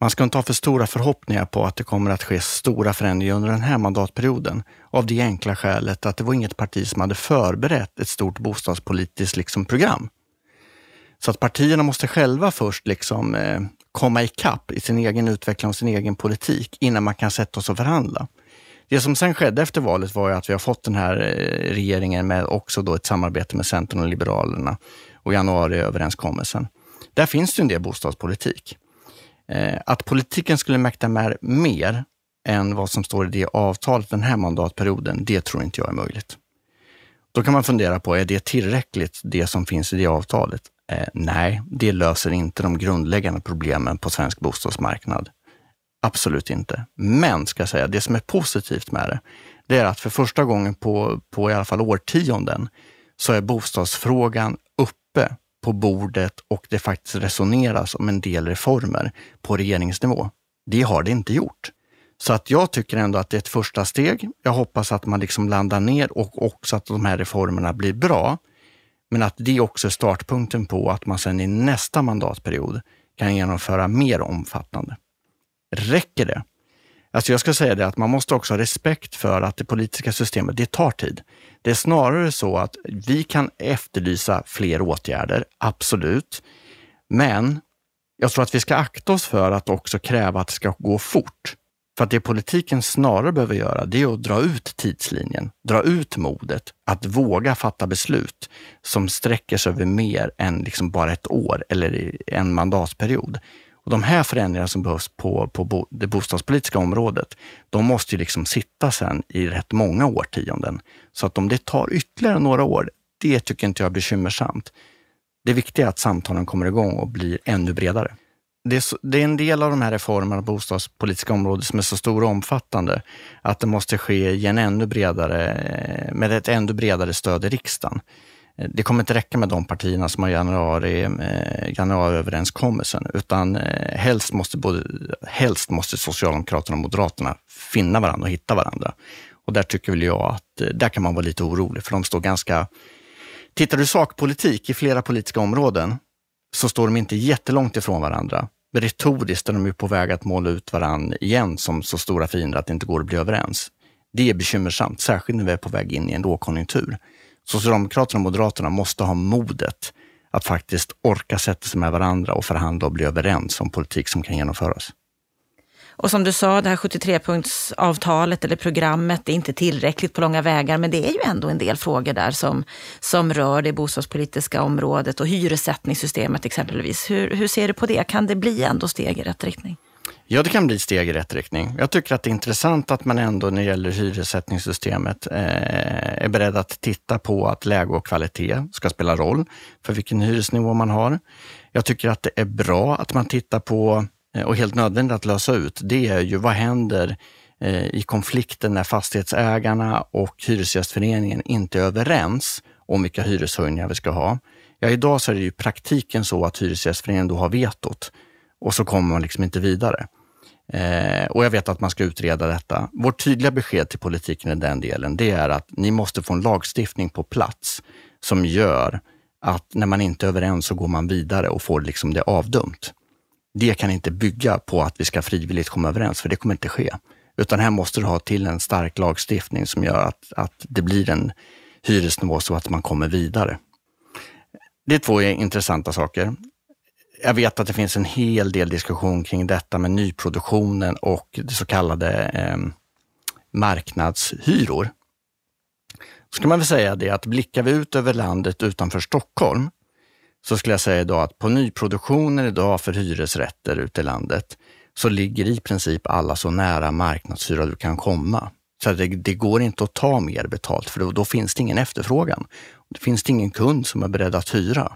[0.00, 3.34] man ska inte ha för stora förhoppningar på att det kommer att ske stora förändringar
[3.34, 4.62] under den här mandatperioden.
[4.90, 9.36] Av det enkla skälet att det var inget parti som hade förberett ett stort bostadspolitiskt
[9.36, 10.08] liksom, program.
[11.18, 13.60] Så att partierna måste själva först liksom, eh,
[13.92, 17.72] komma ikapp i sin egen utveckling och sin egen politik innan man kan sätta sig
[17.72, 18.28] och förhandla.
[18.88, 22.26] Det som sen skedde efter valet var att vi har fått den här eh, regeringen
[22.26, 24.78] med också då ett samarbete med Centern och Liberalerna
[25.14, 26.68] och januariöverenskommelsen.
[27.14, 28.78] Där finns det en del bostadspolitik.
[29.48, 32.04] Eh, att politiken skulle mäkta med mer
[32.48, 35.94] än vad som står i det avtalet den här mandatperioden, det tror inte jag är
[35.94, 36.36] möjligt.
[37.32, 40.62] Då kan man fundera på, är det tillräckligt, det som finns i det avtalet?
[40.92, 45.30] Eh, nej, det löser inte de grundläggande problemen på svensk bostadsmarknad.
[46.06, 46.86] Absolut inte.
[46.96, 49.20] Men, ska jag säga, det som är positivt med det,
[49.66, 52.68] det är att för första gången på, på i alla fall årtionden
[53.16, 59.56] så är bostadsfrågan uppe på bordet och det faktiskt resoneras om en del reformer på
[59.56, 60.30] regeringsnivå.
[60.66, 61.70] Det har det inte gjort.
[62.22, 64.30] Så att jag tycker ändå att det är ett första steg.
[64.42, 68.38] Jag hoppas att man liksom landar ner och också att de här reformerna blir bra.
[69.10, 72.80] Men att det också är startpunkten på att man sen i nästa mandatperiod
[73.18, 74.96] kan genomföra mer omfattande.
[75.80, 76.42] Räcker det?
[77.10, 80.12] Alltså jag ska säga det att man måste också ha respekt för att det politiska
[80.12, 81.20] systemet, det tar tid.
[81.62, 86.42] Det är snarare så att vi kan efterlysa fler åtgärder, absolut.
[87.10, 87.60] Men
[88.16, 90.98] jag tror att vi ska akta oss för att också kräva att det ska gå
[90.98, 91.56] fort.
[91.96, 96.16] För att det politiken snarare behöver göra, det är att dra ut tidslinjen, dra ut
[96.16, 98.50] modet, att våga fatta beslut
[98.82, 103.38] som sträcker sig över mer än liksom bara ett år eller en mandatperiod.
[103.86, 107.36] Och de här förändringarna som behövs på, på det bostadspolitiska området,
[107.70, 110.80] de måste ju liksom sitta sen i rätt många årtionden.
[111.12, 114.72] Så att om det tar ytterligare några år, det tycker inte jag är bekymmersamt.
[115.44, 118.14] Det viktiga är att samtalen kommer igång och blir ännu bredare.
[118.64, 121.78] Det är, så, det är, en del av de här reformerna på bostadspolitiska området som
[121.78, 123.02] är så stora och omfattande
[123.42, 128.00] att det måste ske i en ännu bredare, med ett ännu bredare stöd i riksdagen.
[128.58, 133.98] Eh, det kommer inte räcka med de partierna som har januari, eh, januariöverenskommelsen, utan eh,
[133.98, 134.82] helst måste, både,
[135.26, 137.36] helst måste Socialdemokraterna och Moderaterna
[137.72, 138.92] finna varandra och hitta varandra.
[139.46, 142.20] Och där tycker väl jag att där kan man vara lite orolig, för de står
[142.20, 142.66] ganska...
[143.54, 145.96] Tittar du sakpolitik i flera politiska områden
[146.54, 148.48] så står de inte jättelångt ifrån varandra.
[148.72, 152.26] Men retoriskt är de ju på väg att måla ut varandra igen som så stora
[152.26, 153.68] fiender att det inte går att bli överens.
[154.12, 156.98] Det är bekymmersamt, särskilt när vi är på väg in i en lågkonjunktur.
[157.48, 159.92] Socialdemokraterna och Moderaterna måste ha modet
[160.30, 164.22] att faktiskt orka sätta sig med varandra och förhandla och bli överens om politik som
[164.22, 164.92] kan genomföras.
[165.98, 170.42] Och som du sa, det här 73-punktsavtalet eller programmet, det är inte tillräckligt på långa
[170.42, 172.64] vägar, men det är ju ändå en del frågor där som,
[173.00, 177.10] som rör det bostadspolitiska området och hyressättningssystemet exempelvis.
[177.10, 178.04] Hur, hur ser du på det?
[178.04, 179.76] Kan det bli ändå steg i rätt riktning?
[180.28, 181.74] Ja, det kan bli steg i rätt riktning.
[181.78, 186.28] Jag tycker att det är intressant att man ändå när det gäller hyressättningssystemet eh, är
[186.28, 189.44] beredd att titta på att läge och kvalitet ska spela roll
[189.84, 191.18] för vilken hyresnivå man har.
[191.72, 195.24] Jag tycker att det är bra att man tittar på, eh, och helt nödvändigt att
[195.24, 197.16] lösa ut, det är ju vad händer
[197.60, 204.10] eh, i konflikten när fastighetsägarna och Hyresgästföreningen inte är överens om vilka hyreshöjningar vi ska
[204.10, 204.38] ha.
[204.78, 208.12] Ja, idag så är det ju praktiken så att Hyresgästföreningen då har vetot
[208.60, 210.06] och så kommer man liksom inte vidare.
[210.72, 212.88] Eh, och jag vet att man ska utreda detta.
[212.92, 216.40] Vårt tydliga besked till politiken i den delen, det är att ni måste få en
[216.40, 217.82] lagstiftning på plats
[218.20, 219.00] som gör
[219.40, 222.92] att när man inte är överens så går man vidare och får liksom det avdömt.
[223.54, 226.68] Det kan inte bygga på att vi ska frivilligt komma överens, för det kommer inte
[226.68, 226.90] ske.
[227.36, 231.10] Utan här måste du ha till en stark lagstiftning som gör att, att det blir
[231.10, 231.32] en
[231.82, 233.58] hyresnivå så att man kommer vidare.
[234.86, 236.34] Det är två intressanta saker
[237.22, 241.54] jag vet att det finns en hel del diskussion kring detta med nyproduktionen och det
[241.54, 242.56] så kallade eh,
[243.52, 244.90] marknadshyror.
[246.34, 249.70] Ska man väl säga det att blickar vi ut över landet utanför Stockholm
[250.46, 254.58] så skulle jag säga idag att på nyproduktionen idag för hyresrätter ute i landet
[254.98, 258.50] så ligger i princip alla så nära marknadshyra du kan komma.
[258.82, 261.78] Så det, det, går inte att ta mer betalt för då, då finns det ingen
[261.78, 262.46] efterfrågan.
[262.90, 264.92] Det finns det ingen kund som är beredd att hyra.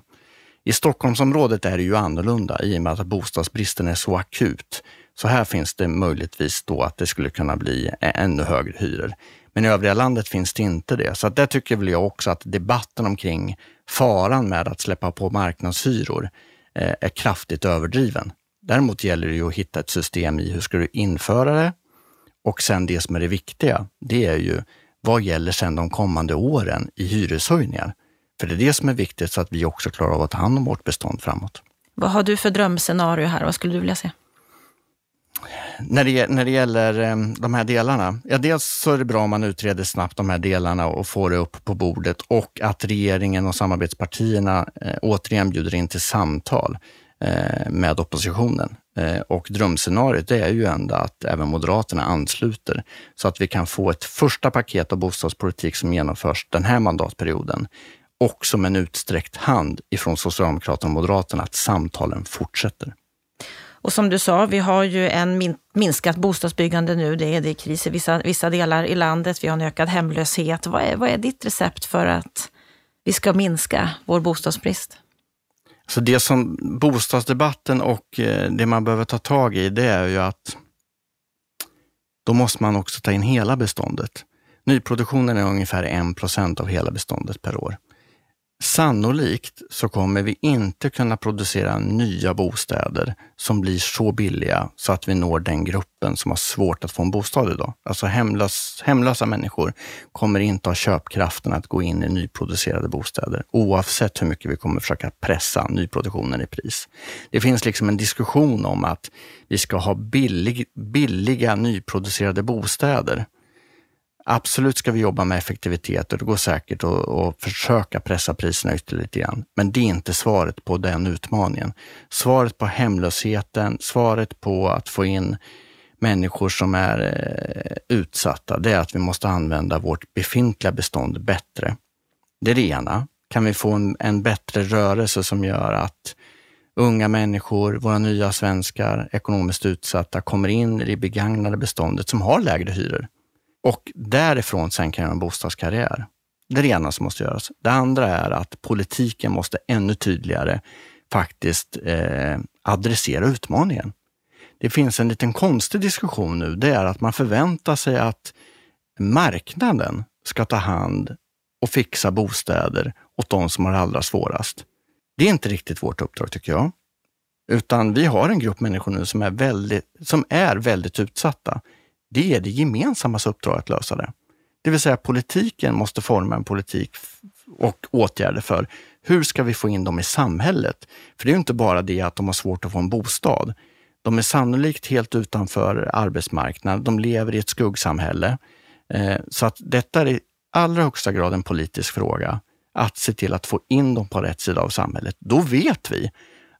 [0.65, 4.83] I Stockholmsområdet är det ju annorlunda i och med att bostadsbristen är så akut.
[5.15, 9.15] Så här finns det möjligtvis då att det skulle kunna bli ännu högre hyror.
[9.53, 11.15] Men i övriga landet finns det inte det.
[11.15, 13.57] Så att där tycker väl jag också att debatten omkring
[13.89, 16.31] faran med att släppa på marknadshyror
[16.75, 18.33] är kraftigt överdriven.
[18.63, 21.73] Däremot gäller det ju att hitta ett system i hur ska du införa det?
[22.45, 24.63] Och sen det som är det viktiga, det är ju
[25.01, 27.95] vad gäller sen de kommande åren i hyreshöjningar?
[28.41, 30.39] För det är det som är viktigt så att vi också klarar av att ta
[30.39, 31.63] hand om vårt bestånd framåt.
[31.95, 33.45] Vad har du för drömscenario här?
[33.45, 34.11] Vad skulle du vilja se?
[35.81, 39.23] När det, när det gäller eh, de här delarna, ja dels så är det bra
[39.23, 42.85] om man utreder snabbt de här delarna och får det upp på bordet och att
[42.85, 46.79] regeringen och samarbetspartierna eh, återigen bjuder in till samtal
[47.21, 48.77] eh, med oppositionen.
[48.97, 53.91] Eh, och drömscenariot är ju ändå att även Moderaterna ansluter så att vi kan få
[53.91, 57.69] ett första paket av bostadspolitik som genomförs den här mandatperioden
[58.21, 62.95] och som en utsträckt hand ifrån Socialdemokraterna och Moderaterna att samtalen fortsätter.
[63.83, 67.17] Och som du sa, vi har ju en min minskat bostadsbyggande nu.
[67.17, 69.45] Det är, det är kris i vissa, vissa delar i landet.
[69.45, 70.67] Vi har en ökad hemlöshet.
[70.67, 72.51] Vad är, vad är ditt recept för att
[73.05, 74.99] vi ska minska vår bostadsbrist?
[75.89, 80.19] Så det som bostadsdebatten och eh, det man behöver ta tag i, det är ju
[80.19, 80.57] att
[82.27, 84.25] då måste man också ta in hela beståndet.
[84.65, 87.77] Nyproduktionen är ungefär 1 procent av hela beståndet per år.
[88.63, 95.09] Sannolikt så kommer vi inte kunna producera nya bostäder som blir så billiga så att
[95.09, 97.75] vi når den gruppen som har svårt att få en bostad idag.
[97.85, 99.73] Alltså hemlös, hemlösa människor
[100.13, 104.81] kommer inte ha köpkraften att gå in i nyproducerade bostäder oavsett hur mycket vi kommer
[104.81, 106.89] försöka pressa nyproduktionen i pris.
[107.31, 109.11] Det finns liksom en diskussion om att
[109.49, 113.27] vi ska ha billig, billiga nyproducerade bostäder
[114.25, 118.75] Absolut ska vi jobba med effektivitet och det går säkert att, att försöka pressa priserna
[118.75, 119.45] ytterligare lite grann.
[119.57, 121.73] Men det är inte svaret på den utmaningen.
[122.11, 125.37] Svaret på hemlösheten, svaret på att få in
[125.99, 131.77] människor som är eh, utsatta, det är att vi måste använda vårt befintliga bestånd bättre.
[132.41, 133.07] Det är det ena.
[133.31, 136.17] Kan vi få en, en bättre rörelse som gör att
[136.77, 142.41] unga människor, våra nya svenskar, ekonomiskt utsatta, kommer in i det begagnade beståndet som har
[142.41, 143.09] lägre hyror
[143.63, 146.07] och därifrån sen kan jag göra en bostadskarriär.
[146.49, 147.53] Det är det ena som måste göras.
[147.63, 150.61] Det andra är att politiken måste ännu tydligare
[151.13, 153.93] faktiskt eh, adressera utmaningen.
[154.61, 156.57] Det finns en liten konstig diskussion nu.
[156.57, 158.35] Det är att man förväntar sig att
[158.99, 161.17] marknaden ska ta hand
[161.63, 164.65] och fixa bostäder åt de som har det allra svårast.
[165.17, 166.73] Det är inte riktigt vårt uppdrag tycker jag.
[167.53, 171.61] Utan vi har en grupp människor nu som är väldigt, som är väldigt utsatta.
[172.11, 174.13] Det är det gemensammas uppdrag att lösa det.
[174.63, 176.91] Det vill säga politiken måste forma en politik
[177.59, 178.67] och åtgärder för
[179.03, 180.89] hur ska vi få in dem i samhället?
[181.19, 183.55] För det är inte bara det att de har svårt att få en bostad.
[184.03, 186.85] De är sannolikt helt utanför arbetsmarknaden.
[186.85, 188.39] De lever i ett skuggsamhälle.
[188.95, 190.21] Eh, så att detta är i
[190.53, 192.41] allra högsta grad en politisk fråga.
[192.75, 195.17] Att se till att få in dem på rätt sida av samhället.
[195.19, 196.11] Då vet vi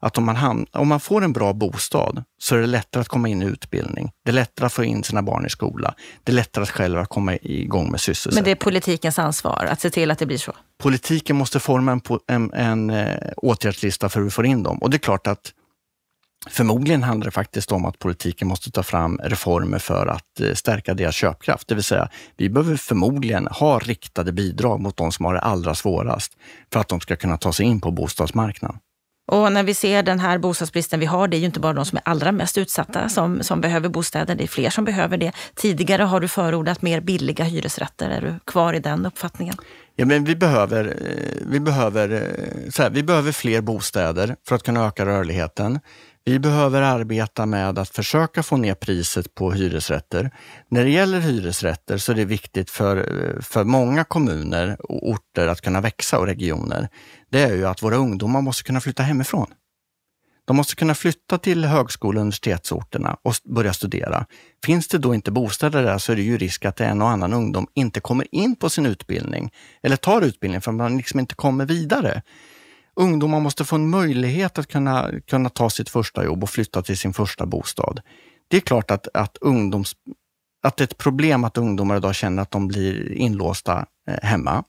[0.01, 3.07] att om man, ham- om man får en bra bostad så är det lättare att
[3.07, 4.11] komma in i utbildning.
[4.25, 5.93] Det är lättare att få in sina barn i skola.
[6.23, 8.35] Det är lättare att själv komma igång med sysselsättning.
[8.35, 10.53] Men det är politikens ansvar att se till att det blir så?
[10.77, 14.77] Politiken måste forma en, en, en eh, åtgärdslista för hur vi får in dem.
[14.77, 15.53] Och det är klart att
[16.49, 20.93] Förmodligen handlar det faktiskt om att politiken måste ta fram reformer för att eh, stärka
[20.93, 21.67] deras köpkraft.
[21.67, 25.75] Det vill säga, vi behöver förmodligen ha riktade bidrag mot de som har det allra
[25.75, 26.37] svårast
[26.73, 28.79] för att de ska kunna ta sig in på bostadsmarknaden.
[29.31, 31.85] Och när vi ser den här bostadsbristen vi har, det är ju inte bara de
[31.85, 35.31] som är allra mest utsatta som, som behöver bostäder, det är fler som behöver det.
[35.55, 38.09] Tidigare har du förordat mer billiga hyresrätter.
[38.09, 39.55] Är du kvar i den uppfattningen?
[39.95, 44.55] Ja, men vi, behöver, eh, vi, behöver, eh, så här, vi behöver fler bostäder för
[44.55, 45.79] att kunna öka rörligheten.
[46.23, 50.31] Vi behöver arbeta med att försöka få ner priset på hyresrätter.
[50.69, 55.47] När det gäller hyresrätter så är det viktigt för, eh, för många kommuner och orter
[55.47, 56.89] att kunna växa och regioner.
[57.31, 59.47] Det är ju att våra ungdomar måste kunna flytta hemifrån.
[60.45, 64.25] De måste kunna flytta till högskole och universitetsorterna och börja studera.
[64.65, 67.33] Finns det då inte bostäder där så är det ju risk att en och annan
[67.33, 69.51] ungdom inte kommer in på sin utbildning
[69.83, 72.21] eller tar utbildning för att man liksom inte kommer vidare
[72.95, 76.97] ungdomar måste få en möjlighet att kunna, kunna ta sitt första jobb och flytta till
[76.97, 78.01] sin första bostad.
[78.47, 79.95] Det är klart att, att, ungdoms,
[80.63, 84.63] att det är ett problem att ungdomar idag känner att de blir inlåsta eh, hemma.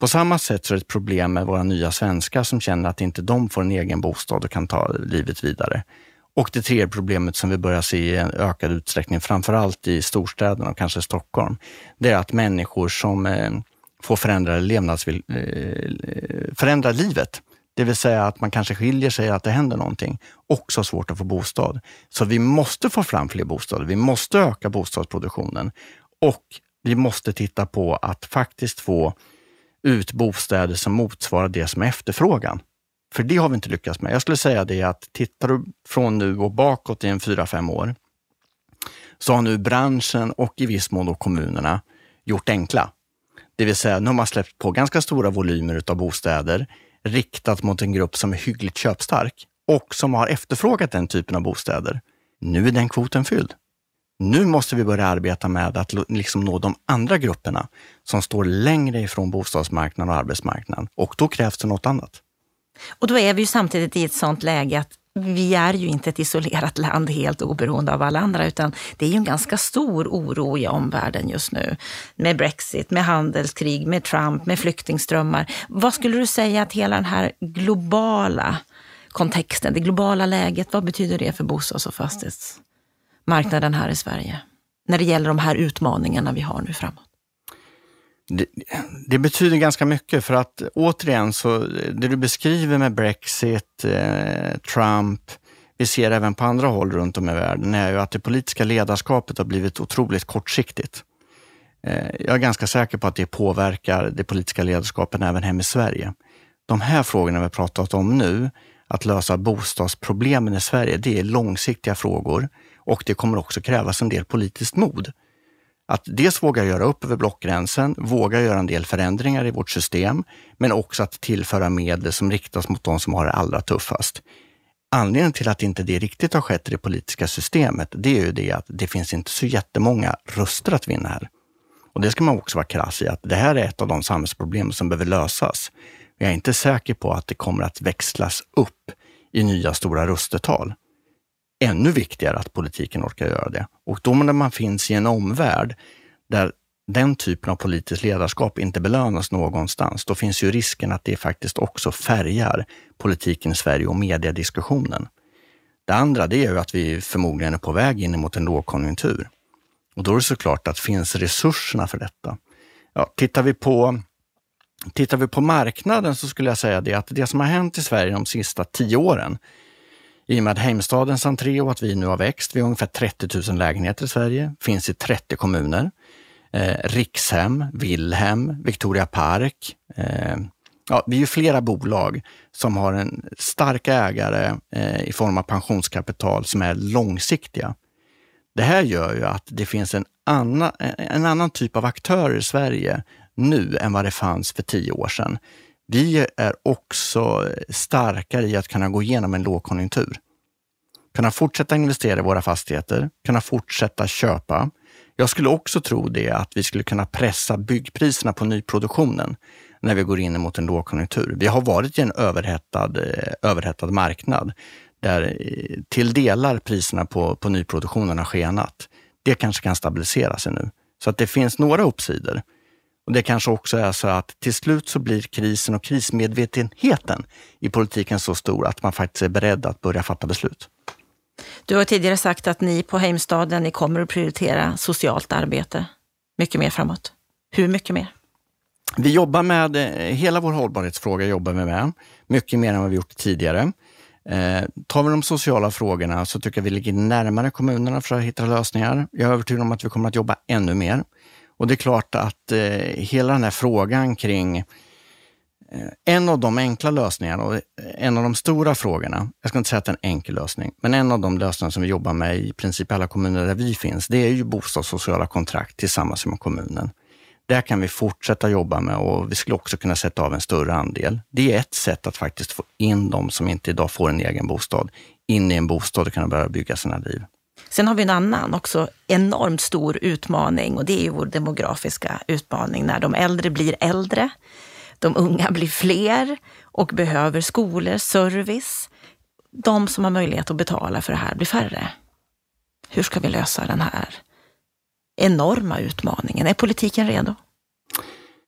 [0.00, 3.00] På samma sätt så är det ett problem med våra nya svenskar som känner att
[3.00, 5.82] inte de får en egen bostad och kan ta livet vidare.
[6.36, 10.02] Och det tredje problemet som vi börjar se i en ökad utsträckning, framför allt i
[10.02, 11.56] storstäderna och kanske Stockholm,
[11.98, 13.50] det är att människor som eh,
[14.02, 17.42] får förändrade levnadsvill, eh, eh, förändra livet
[17.78, 21.10] det vill säga att man kanske skiljer sig, att det händer någonting, också har svårt
[21.10, 21.80] att få bostad.
[22.08, 23.84] Så vi måste få fram fler bostäder.
[23.84, 25.72] Vi måste öka bostadsproduktionen
[26.20, 26.42] och
[26.82, 29.14] vi måste titta på att faktiskt få
[29.88, 32.60] ut bostäder som motsvarar det som är efterfrågan.
[33.14, 34.12] För det har vi inte lyckats med.
[34.12, 37.70] Jag skulle säga det att tittar du från nu och bakåt i en fyra, fem
[37.70, 37.94] år,
[39.18, 41.80] så har nu branschen och i viss mån kommunerna
[42.24, 42.92] gjort enkla.
[43.56, 46.66] Det vill säga, nu har man släppt på ganska stora volymer av bostäder
[47.04, 51.42] riktat mot en grupp som är hyggligt köpstark och som har efterfrågat den typen av
[51.42, 52.00] bostäder.
[52.40, 53.54] Nu är den kvoten fylld.
[54.18, 57.68] Nu måste vi börja arbeta med att liksom nå de andra grupperna
[58.04, 60.88] som står längre ifrån bostadsmarknaden och arbetsmarknaden.
[60.96, 62.22] Och då krävs det något annat.
[62.98, 66.10] Och då är vi ju samtidigt i ett sånt läge att vi är ju inte
[66.10, 70.08] ett isolerat land helt oberoende av alla andra, utan det är ju en ganska stor
[70.08, 71.76] oro i omvärlden just nu.
[72.16, 75.52] Med Brexit, med handelskrig, med Trump, med flyktingströmmar.
[75.68, 78.56] Vad skulle du säga att hela den här globala
[79.08, 81.94] kontexten, det globala läget, vad betyder det för bostads och
[83.28, 84.40] marknaden här i Sverige?
[84.88, 87.04] När det gäller de här utmaningarna vi har nu framåt.
[88.28, 88.46] Det,
[89.06, 91.58] det, betyder ganska mycket för att återigen, så
[91.92, 95.20] det du beskriver med Brexit, eh, Trump,
[95.78, 98.64] vi ser även på andra håll runt om i världen, är ju att det politiska
[98.64, 101.04] ledarskapet har blivit otroligt kortsiktigt.
[101.86, 105.64] Eh, jag är ganska säker på att det påverkar det politiska ledarskapet även hem i
[105.64, 106.14] Sverige.
[106.66, 108.50] De här frågorna vi har pratat om nu,
[108.88, 112.48] att lösa bostadsproblemen i Sverige, det är långsiktiga frågor
[112.88, 115.12] och det kommer också krävas en del politiskt mod.
[115.88, 120.24] Att dels våga göra upp över blockgränsen, våga göra en del förändringar i vårt system,
[120.56, 124.22] men också att tillföra medel som riktas mot de som har det allra tuffast.
[124.90, 128.32] Anledningen till att inte det riktigt har skett i det politiska systemet, det är ju
[128.32, 131.28] det att det finns inte så jättemånga röster att vinna här.
[131.94, 134.02] Och det ska man också vara krass i, att det här är ett av de
[134.02, 135.72] samhällsproblem som behöver lösas.
[136.18, 138.90] Men jag är inte säker på att det kommer att växlas upp
[139.32, 140.74] i nya stora röstetal.
[141.60, 143.66] Ännu viktigare att politiken orkar göra det.
[143.86, 145.74] Och då när man finns i en omvärld
[146.28, 146.52] där
[146.86, 151.58] den typen av politiskt ledarskap inte belönas någonstans, då finns ju risken att det faktiskt
[151.58, 152.64] också färgar
[152.98, 155.08] politiken i Sverige och mediediskussionen.
[155.86, 159.28] Det andra det är ju att vi förmodligen är på väg in mot en lågkonjunktur.
[159.96, 162.38] Och då är det såklart att finns resurserna för detta?
[162.92, 164.02] Ja, tittar, vi på,
[164.92, 167.82] tittar vi på marknaden så skulle jag säga det att det som har hänt i
[167.82, 169.38] Sverige de sista tio åren,
[170.28, 173.50] i och med Heimstadens entré och att vi nu har växt, vi har ungefär 30
[173.50, 175.90] 000 lägenheter i Sverige, finns i 30 kommuner.
[176.52, 179.76] Eh, Rikshem, Wilhelm, Victoria Park.
[179.96, 180.36] Eh,
[180.90, 182.22] ja, vi är ju flera bolag
[182.52, 187.74] som har en stark ägare eh, i form av pensionskapital som är långsiktiga.
[188.54, 192.42] Det här gör ju att det finns en annan, en annan typ av aktörer i
[192.42, 193.02] Sverige
[193.34, 195.38] nu än vad det fanns för tio år sedan.
[195.92, 200.16] Vi är också eh, starkare i att kunna gå igenom en lågkonjunktur.
[201.14, 204.70] Kunna fortsätta investera i våra fastigheter, kunna fortsätta köpa.
[205.16, 209.36] Jag skulle också tro det att vi skulle kunna pressa byggpriserna på nyproduktionen
[209.80, 211.34] när vi går in mot en lågkonjunktur.
[211.36, 214.52] Vi har varit i en överhettad, eh, överhettad marknad
[215.00, 218.88] där eh, till delar priserna på, på nyproduktionen har skenat.
[219.22, 220.70] Det kanske kan stabilisera sig nu.
[221.04, 222.42] Så att det finns några uppsidor.
[223.08, 227.26] Och Det kanske också är så att till slut så blir krisen och krismedvetenheten
[227.60, 230.68] i politiken så stor att man faktiskt är beredd att börja fatta beslut.
[231.64, 235.86] Du har tidigare sagt att ni på Heimstaden ni kommer att prioritera socialt arbete
[236.38, 237.12] mycket mer framåt.
[237.50, 238.12] Hur mycket mer?
[238.96, 241.92] Vi jobbar med, eh, hela vår hållbarhetsfråga jobbar vi med,
[242.26, 243.72] mycket mer än vad vi gjort tidigare.
[244.28, 248.22] Eh, tar vi de sociala frågorna så tycker jag vi ligger närmare kommunerna för att
[248.22, 249.08] hitta lösningar.
[249.12, 251.04] Jag är övertygad om att vi kommer att jobba ännu mer.
[251.58, 252.58] Och det är klart att eh,
[252.96, 254.64] hela den här frågan kring eh,
[256.04, 257.60] en av de enkla lösningarna och eh,
[257.98, 260.72] en av de stora frågorna, jag ska inte säga att det är en enkel lösning,
[260.82, 263.74] men en av de lösningar som vi jobbar med i princip alla kommuner där vi
[263.74, 266.90] finns, det är ju bostadssociala kontrakt tillsammans med kommunen.
[267.48, 270.74] Där kan vi fortsätta jobba med och vi skulle också kunna sätta av en större
[270.74, 271.20] andel.
[271.30, 274.46] Det är ett sätt att faktiskt få in de som inte idag får en egen
[274.46, 274.90] bostad
[275.28, 277.22] in i en bostad och kunna börja bygga sina liv.
[277.68, 282.20] Sen har vi en annan också enormt stor utmaning och det är ju vår demografiska
[282.26, 284.28] utmaning när de äldre blir äldre,
[284.98, 288.90] de unga blir fler och behöver skolor, service.
[289.50, 291.88] De som har möjlighet att betala för det här blir färre.
[292.88, 294.14] Hur ska vi lösa den här
[295.16, 296.46] enorma utmaningen?
[296.46, 297.34] Är politiken redo?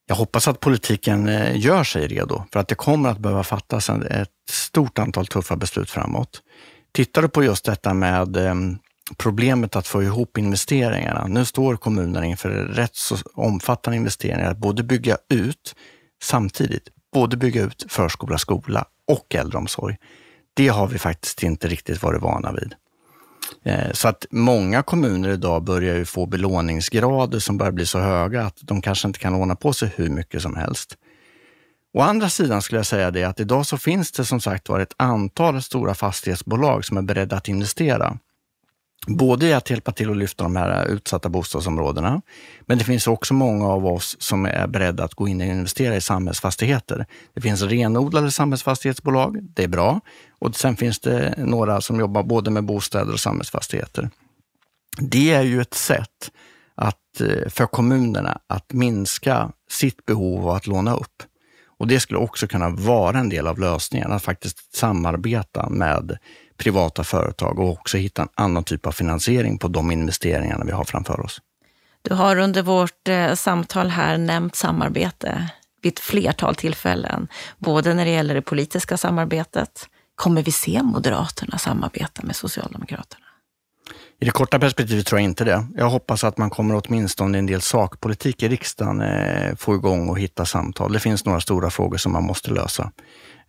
[0.07, 3.91] Jag hoppas att politiken eh, gör sig redo för att det kommer att behöva fattas
[3.91, 6.43] ett stort antal tuffa beslut framåt.
[6.93, 8.79] Tittar du på just detta med ehm,
[9.17, 11.27] problemet att få ihop investeringarna.
[11.27, 15.75] Nu står kommunerna inför rätt så omfattande investeringar att både bygga ut
[16.23, 19.97] samtidigt, både bygga ut förskola, skola och äldreomsorg.
[20.55, 22.75] Det har vi faktiskt inte riktigt varit vana vid.
[23.65, 28.43] Eh, så att många kommuner idag börjar ju få belåningsgrader som börjar bli så höga
[28.47, 30.97] att de kanske inte kan låna på sig hur mycket som helst.
[31.93, 34.81] Å andra sidan skulle jag säga det att idag så finns det som sagt var
[34.81, 38.19] ett antal stora fastighetsbolag som är beredda att investera.
[39.07, 42.23] Både i att hjälpa till att lyfta de här utsatta bostadsområdena,
[42.61, 45.97] men det finns också många av oss som är beredda att gå in och investera
[45.97, 47.07] i samhällsfastigheter.
[47.35, 50.01] Det finns renodlade samhällsfastighetsbolag, det är bra.
[50.39, 54.11] Och sen finns det några som jobbar både med bostäder och samhällsfastigheter.
[54.99, 56.31] Det är ju ett sätt
[56.75, 61.23] att, eh, för kommunerna att minska sitt behov av att låna upp.
[61.79, 66.19] Och det skulle också kunna vara en del av lösningen, att faktiskt samarbeta med
[66.61, 70.85] privata företag och också hitta en annan typ av finansiering på de investeringarna vi har
[70.85, 71.41] framför oss.
[72.03, 75.49] Du har under vårt eh, samtal här nämnt samarbete
[75.83, 79.89] vid ett flertal tillfällen, både när det gäller det politiska samarbetet.
[80.15, 83.27] Kommer vi se Moderaterna samarbeta med Socialdemokraterna?
[84.21, 85.67] I det korta perspektivet tror jag inte det.
[85.77, 90.19] Jag hoppas att man kommer åtminstone en del sakpolitik i riksdagen eh, få igång och
[90.19, 90.93] hitta samtal.
[90.93, 92.93] Det finns några stora frågor som man måste lösa.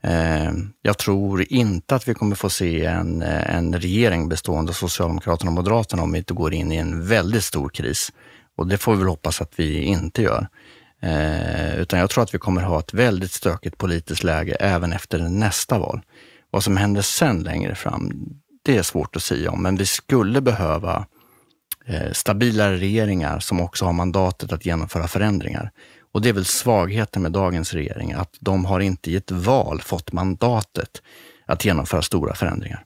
[0.04, 4.74] Ehm, jag tror inte att vi kommer få se en, eh, en regering bestående av
[4.74, 8.12] Socialdemokraterna och Moderaterna om vi inte går in i en väldigt stor kris.
[8.58, 10.48] Och det får vi väl hoppas att vi inte gör.
[11.02, 15.20] Eh, utan jag tror att vi kommer ha ett väldigt stökigt politiskt läge även efter
[15.20, 16.02] nästa val.
[16.52, 18.12] Vad som händer sen längre fram,
[18.64, 21.06] det är svårt att säga om, men vi skulle behöva
[21.86, 25.72] eh, stabilare regeringar som också har mandatet att genomföra förändringar.
[26.12, 29.82] Och det är väl svagheten med dagens regering, att de har inte i ett val
[29.82, 31.02] fått mandatet
[31.46, 32.86] att genomföra stora förändringar.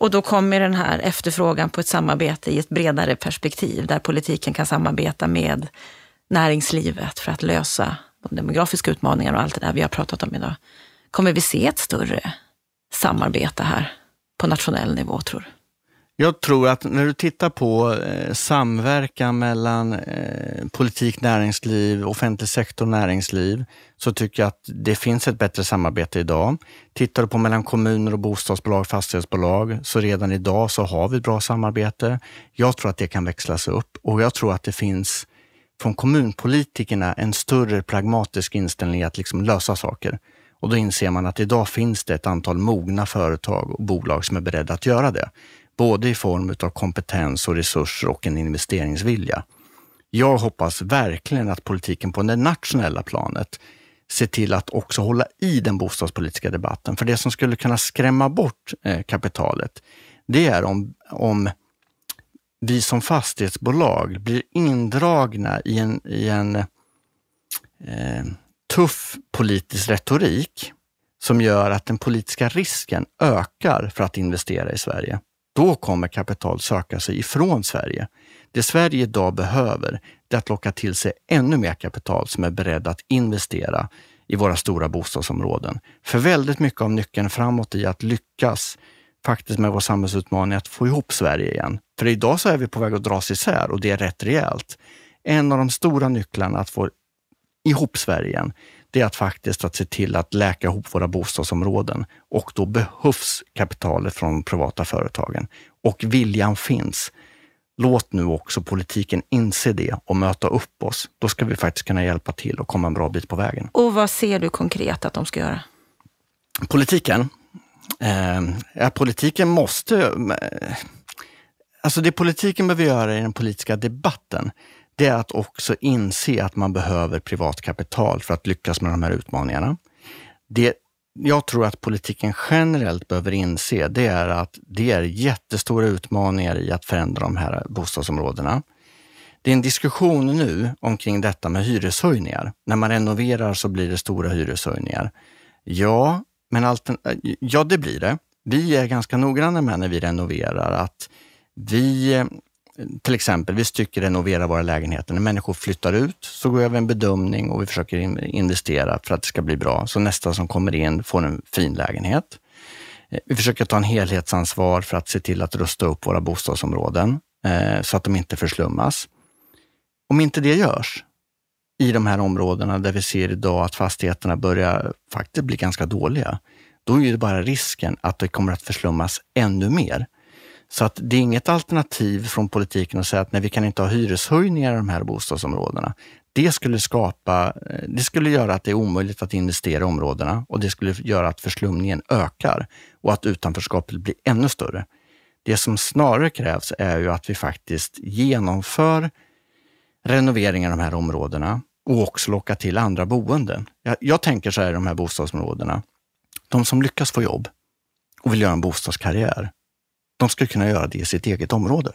[0.00, 4.54] Och då kommer den här efterfrågan på ett samarbete i ett bredare perspektiv där politiken
[4.54, 5.68] kan samarbeta med
[6.30, 7.96] näringslivet för att lösa
[8.28, 10.54] de demografiska utmaningarna och allt det där vi har pratat om idag.
[11.10, 12.32] Kommer vi se ett större
[12.92, 13.92] samarbete här
[14.38, 15.57] på nationell nivå, tror du?
[16.20, 22.86] Jag tror att när du tittar på eh, samverkan mellan eh, politik, näringsliv, offentlig sektor,
[22.86, 23.64] näringsliv,
[23.96, 26.56] så tycker jag att det finns ett bättre samarbete idag.
[26.94, 31.22] Tittar du på mellan kommuner och bostadsbolag, fastighetsbolag, så redan idag så har vi ett
[31.22, 32.20] bra samarbete.
[32.52, 35.26] Jag tror att det kan växlas upp och jag tror att det finns
[35.82, 40.18] från kommunpolitikerna en större pragmatisk inställning att liksom lösa saker.
[40.60, 44.36] Och då inser man att idag finns det ett antal mogna företag och bolag som
[44.36, 45.30] är beredda att göra det.
[45.78, 49.44] Både i form av kompetens och resurser och en investeringsvilja.
[50.10, 53.60] Jag hoppas verkligen att politiken på det nationella planet
[54.10, 56.96] ser till att också hålla i den bostadspolitiska debatten.
[56.96, 59.82] För det som skulle kunna skrämma bort eh, kapitalet,
[60.26, 61.50] det är om, om
[62.60, 68.24] vi som fastighetsbolag blir indragna i en, i en eh,
[68.74, 70.72] tuff politisk retorik
[71.22, 75.20] som gör att den politiska risken ökar för att investera i Sverige.
[75.58, 78.08] Då kommer kapital söka sig ifrån Sverige.
[78.52, 80.00] Det Sverige idag behöver
[80.30, 83.88] är att locka till sig ännu mer kapital som är beredd att investera
[84.26, 85.78] i våra stora bostadsområden.
[86.04, 88.78] För väldigt mycket av nyckeln framåt i att lyckas
[89.26, 91.78] faktiskt med vår samhällsutmaning att få ihop Sverige igen.
[91.98, 94.78] För idag så är vi på väg att dras isär och det är rätt rejält.
[95.24, 96.88] En av de stora nycklarna att få
[97.68, 98.52] ihop Sverige igen,
[98.90, 103.42] det är att faktiskt att se till att läka ihop våra bostadsområden och då behövs
[103.54, 105.46] kapitalet från de privata företagen.
[105.84, 107.12] Och viljan finns.
[107.76, 111.08] Låt nu också politiken inse det och möta upp oss.
[111.18, 113.68] Då ska vi faktiskt kunna hjälpa till och komma en bra bit på vägen.
[113.72, 115.60] Och vad ser du konkret att de ska göra?
[116.68, 117.28] Politiken?
[118.00, 118.40] Eh,
[118.74, 120.02] ja, politiken måste...
[120.06, 120.76] Eh,
[121.82, 124.50] alltså det politiken behöver göra i den politiska debatten,
[124.98, 129.02] det är att också inse att man behöver privat kapital för att lyckas med de
[129.02, 129.76] här utmaningarna.
[130.48, 130.74] Det
[131.20, 136.72] jag tror att politiken generellt behöver inse, det är att det är jättestora utmaningar i
[136.72, 138.62] att förändra de här bostadsområdena.
[139.42, 142.52] Det är en diskussion nu omkring detta med hyreshöjningar.
[142.66, 145.10] När man renoverar så blir det stora hyreshöjningar.
[145.64, 146.76] Ja, men
[147.40, 148.18] ja det blir det.
[148.44, 151.08] Vi är ganska noggranna med när vi renoverar att
[151.54, 152.24] vi
[153.02, 155.14] till exempel, vi stycker renoverar våra lägenheter.
[155.14, 159.14] När människor flyttar ut så går vi över en bedömning och vi försöker investera för
[159.14, 159.86] att det ska bli bra.
[159.86, 162.24] Så nästa som kommer in får en fin lägenhet.
[163.10, 167.20] Eh, vi försöker ta en helhetsansvar för att se till att rusta upp våra bostadsområden
[167.46, 169.08] eh, så att de inte förslummas.
[170.10, 171.04] Om inte det görs
[171.78, 176.38] i de här områdena där vi ser idag att fastigheterna börjar faktiskt bli ganska dåliga,
[176.84, 180.06] då är det bara risken att det kommer att förslummas ännu mer.
[180.70, 183.82] Så att det är inget alternativ från politiken att säga att nej, vi kan inte
[183.82, 185.94] ha hyreshöjningar i de här bostadsområdena.
[186.32, 190.44] Det skulle skapa, eh, det skulle göra att det är omöjligt att investera i områdena
[190.48, 192.66] och det skulle göra att förslumningen ökar
[193.02, 194.86] och att utanförskapet blir ännu större.
[195.42, 199.10] Det som snarare krävs är ju att vi faktiskt genomför
[200.04, 203.68] renoveringar i de här områdena och också locka till andra boenden.
[203.82, 205.82] Jag, jag tänker så här i de här bostadsområdena.
[206.48, 207.48] De som lyckas få jobb
[208.22, 209.50] och vill göra en bostadskarriär,
[210.18, 211.92] de ska kunna göra det i sitt eget område.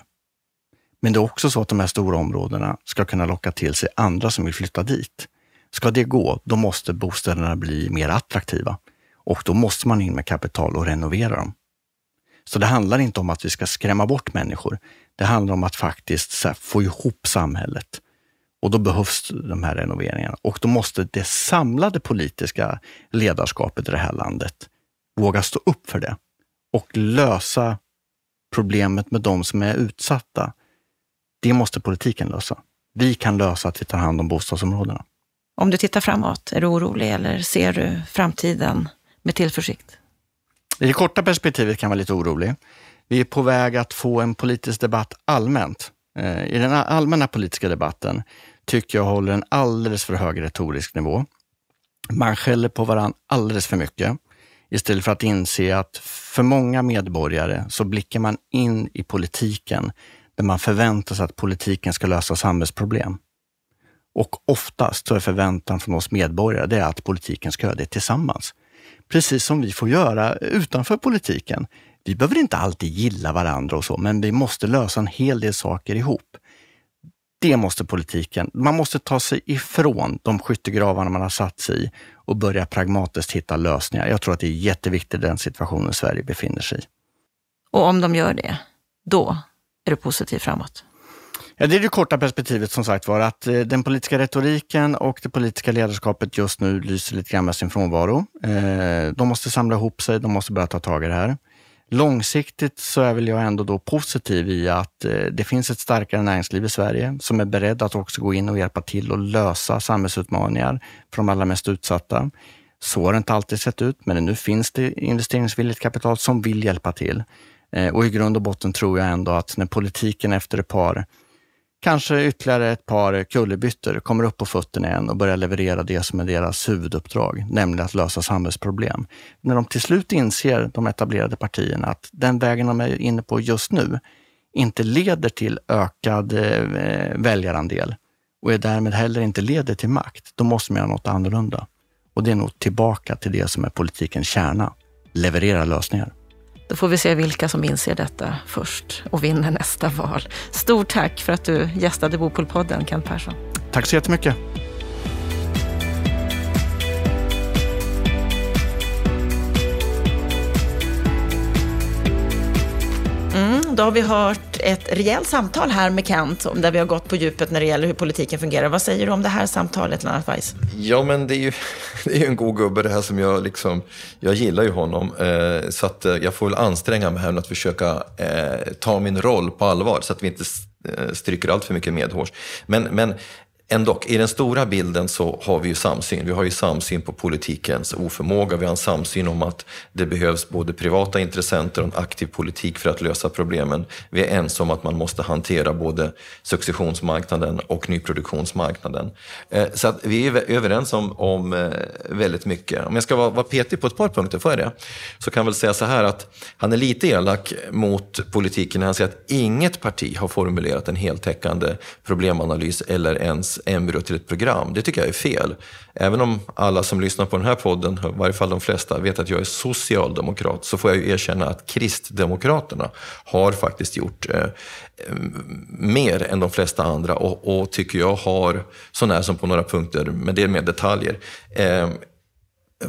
[1.02, 3.90] Men det är också så att de här stora områdena ska kunna locka till sig
[3.96, 5.28] andra som vill flytta dit.
[5.72, 8.78] Ska det gå, då måste bostäderna bli mer attraktiva
[9.16, 11.54] och då måste man in med kapital och renovera dem.
[12.46, 14.80] Så det handlar inte om att vi ska skrämma bort människor.
[15.16, 18.02] Det handlar om att faktiskt få ihop samhället.
[18.62, 20.38] Och då behövs de här renoveringarna.
[20.42, 22.80] Och då måste det samlade politiska
[23.12, 24.70] ledarskapet i det här landet
[25.16, 26.18] våga stå upp för det
[26.74, 27.78] och lösa
[28.54, 30.54] problemet med de som är utsatta,
[31.42, 32.58] det måste politiken lösa.
[32.94, 35.04] Vi kan lösa att vi tar hand om bostadsområdena.
[35.56, 38.90] Om du tittar framåt, är du orolig eller ser du framtiden
[39.22, 39.98] med tillförsikt?
[40.80, 42.56] I det korta perspektivet kan jag vara lite orolig.
[43.08, 45.92] Vi är på väg att få en politisk debatt allmänt.
[46.20, 48.24] Eh, I den allmänna politiska debatten
[48.66, 51.26] tycker jag håller en alldeles för hög retorisk nivå.
[52.12, 54.18] Man skäller på varandra alldeles för mycket
[54.74, 59.92] istället för att inse att för många medborgare så blickar man in i politiken
[60.36, 63.18] där man förväntar sig att politiken ska lösa samhällsproblem.
[64.16, 67.86] Och oftast så är förväntan från oss medborgare det är att politiken ska göra det
[67.86, 68.54] tillsammans.
[69.10, 71.68] Precis som vi får göra utanför politiken.
[72.06, 75.54] Vi behöver inte alltid gilla varandra och så, men vi måste lösa en hel del
[75.54, 76.38] saker ihop.
[77.44, 78.52] Det måste politiken.
[78.54, 83.32] Man måste ta sig ifrån de skyttegravarna man har satt sig i och börja pragmatiskt
[83.32, 84.08] hitta lösningar.
[84.08, 86.82] Jag tror att det är jätteviktigt i den situationen Sverige befinner sig i.
[87.72, 88.58] Och om de gör det,
[89.06, 89.38] då
[89.86, 90.84] är du positiv framåt?
[91.58, 95.20] Ja, det är det korta perspektivet som sagt var att eh, den politiska retoriken och
[95.24, 98.26] det politiska ledarskapet just nu lyser lite grann med sin frånvaro.
[98.44, 101.38] Eh, de måste samla ihop sig, de måste börja ta tag i det här.
[101.90, 106.22] Långsiktigt så är väl jag ändå då positiv i att eh, det finns ett starkare
[106.22, 109.80] näringsliv i Sverige som är beredd att också gå in och hjälpa till och lösa
[109.80, 110.80] samhällsutmaningar
[111.14, 112.32] för de allra mest utsatta.
[112.80, 116.64] Så har det inte alltid sett ut, men nu finns det investeringsvilligt kapital som vill
[116.64, 117.24] hjälpa till.
[117.72, 121.06] Eh, och i grund och botten tror jag ändå att när politiken efter ett par
[121.84, 126.20] kanske ytterligare ett par kullerbyttor kommer upp på fötterna igen och börjar leverera det som
[126.20, 129.08] är deras huvuduppdrag, nämligen att lösa samhällsproblem.
[129.42, 133.40] När de till slut inser, de etablerade partierna, att den vägen de är inne på
[133.40, 134.00] just nu
[134.54, 136.64] inte leder till ökad eh,
[137.16, 137.96] väljarandel
[138.42, 141.68] och är därmed heller inte leder till makt, då måste man göra något annorlunda.
[142.14, 144.74] Och det är nog tillbaka till det som är politikens kärna,
[145.14, 146.14] leverera lösningar.
[146.68, 150.28] Då får vi se vilka som inser detta först och vinner nästa val.
[150.52, 153.34] Stort tack för att du gästade Bopolpodden, Kent Persson.
[153.72, 154.36] Tack så jättemycket.
[163.76, 167.16] Då har vi hört ett rejält samtal här med Kent, där vi har gått på
[167.16, 168.70] djupet när det gäller hur politiken fungerar.
[168.70, 170.56] Vad säger du om det här samtalet, Lennart Weiss?
[170.78, 171.52] Ja, men det är ju
[172.06, 173.82] det är ju en god gubbe det här som jag liksom,
[174.20, 175.12] jag gillar ju honom.
[175.20, 179.00] Eh, så att eh, jag får väl anstränga mig här med att försöka eh, ta
[179.00, 180.44] min roll på allvar så att vi inte
[180.88, 182.32] eh, stryker allt för mycket medhårs.
[182.66, 183.14] Men, men
[183.68, 186.26] Ändå, i den stora bilden så har vi ju samsyn.
[186.26, 188.58] Vi har ju samsyn på politikens oförmåga.
[188.58, 192.80] Vi har en samsyn om att det behövs både privata intressenter och en aktiv politik
[192.80, 193.86] för att lösa problemen.
[194.10, 196.12] Vi är ense om att man måste hantera både
[196.44, 199.12] successionsmarknaden och nyproduktionsmarknaden.
[199.50, 201.70] Eh, så att vi är överens om, om eh,
[202.10, 202.86] väldigt mycket.
[202.86, 204.72] Om jag ska vara, vara petig på ett par punkter, får jag det?
[205.18, 208.86] Så kan jag väl säga så här att han är lite elak mot politiken när
[208.86, 211.68] han säger att inget parti har formulerat en heltäckande
[212.04, 214.74] problemanalys eller ens embryo till ett program.
[214.74, 215.56] Det tycker jag är fel.
[215.94, 219.20] Även om alla som lyssnar på den här podden, i varje fall de flesta, vet
[219.20, 222.90] att jag är socialdemokrat, så får jag ju erkänna att Kristdemokraterna
[223.26, 224.46] har faktiskt gjort eh,
[225.70, 230.06] mer än de flesta andra och, och tycker jag har, sånär som på några punkter,
[230.06, 231.20] men det är mer detaljer,
[231.56, 231.90] eh,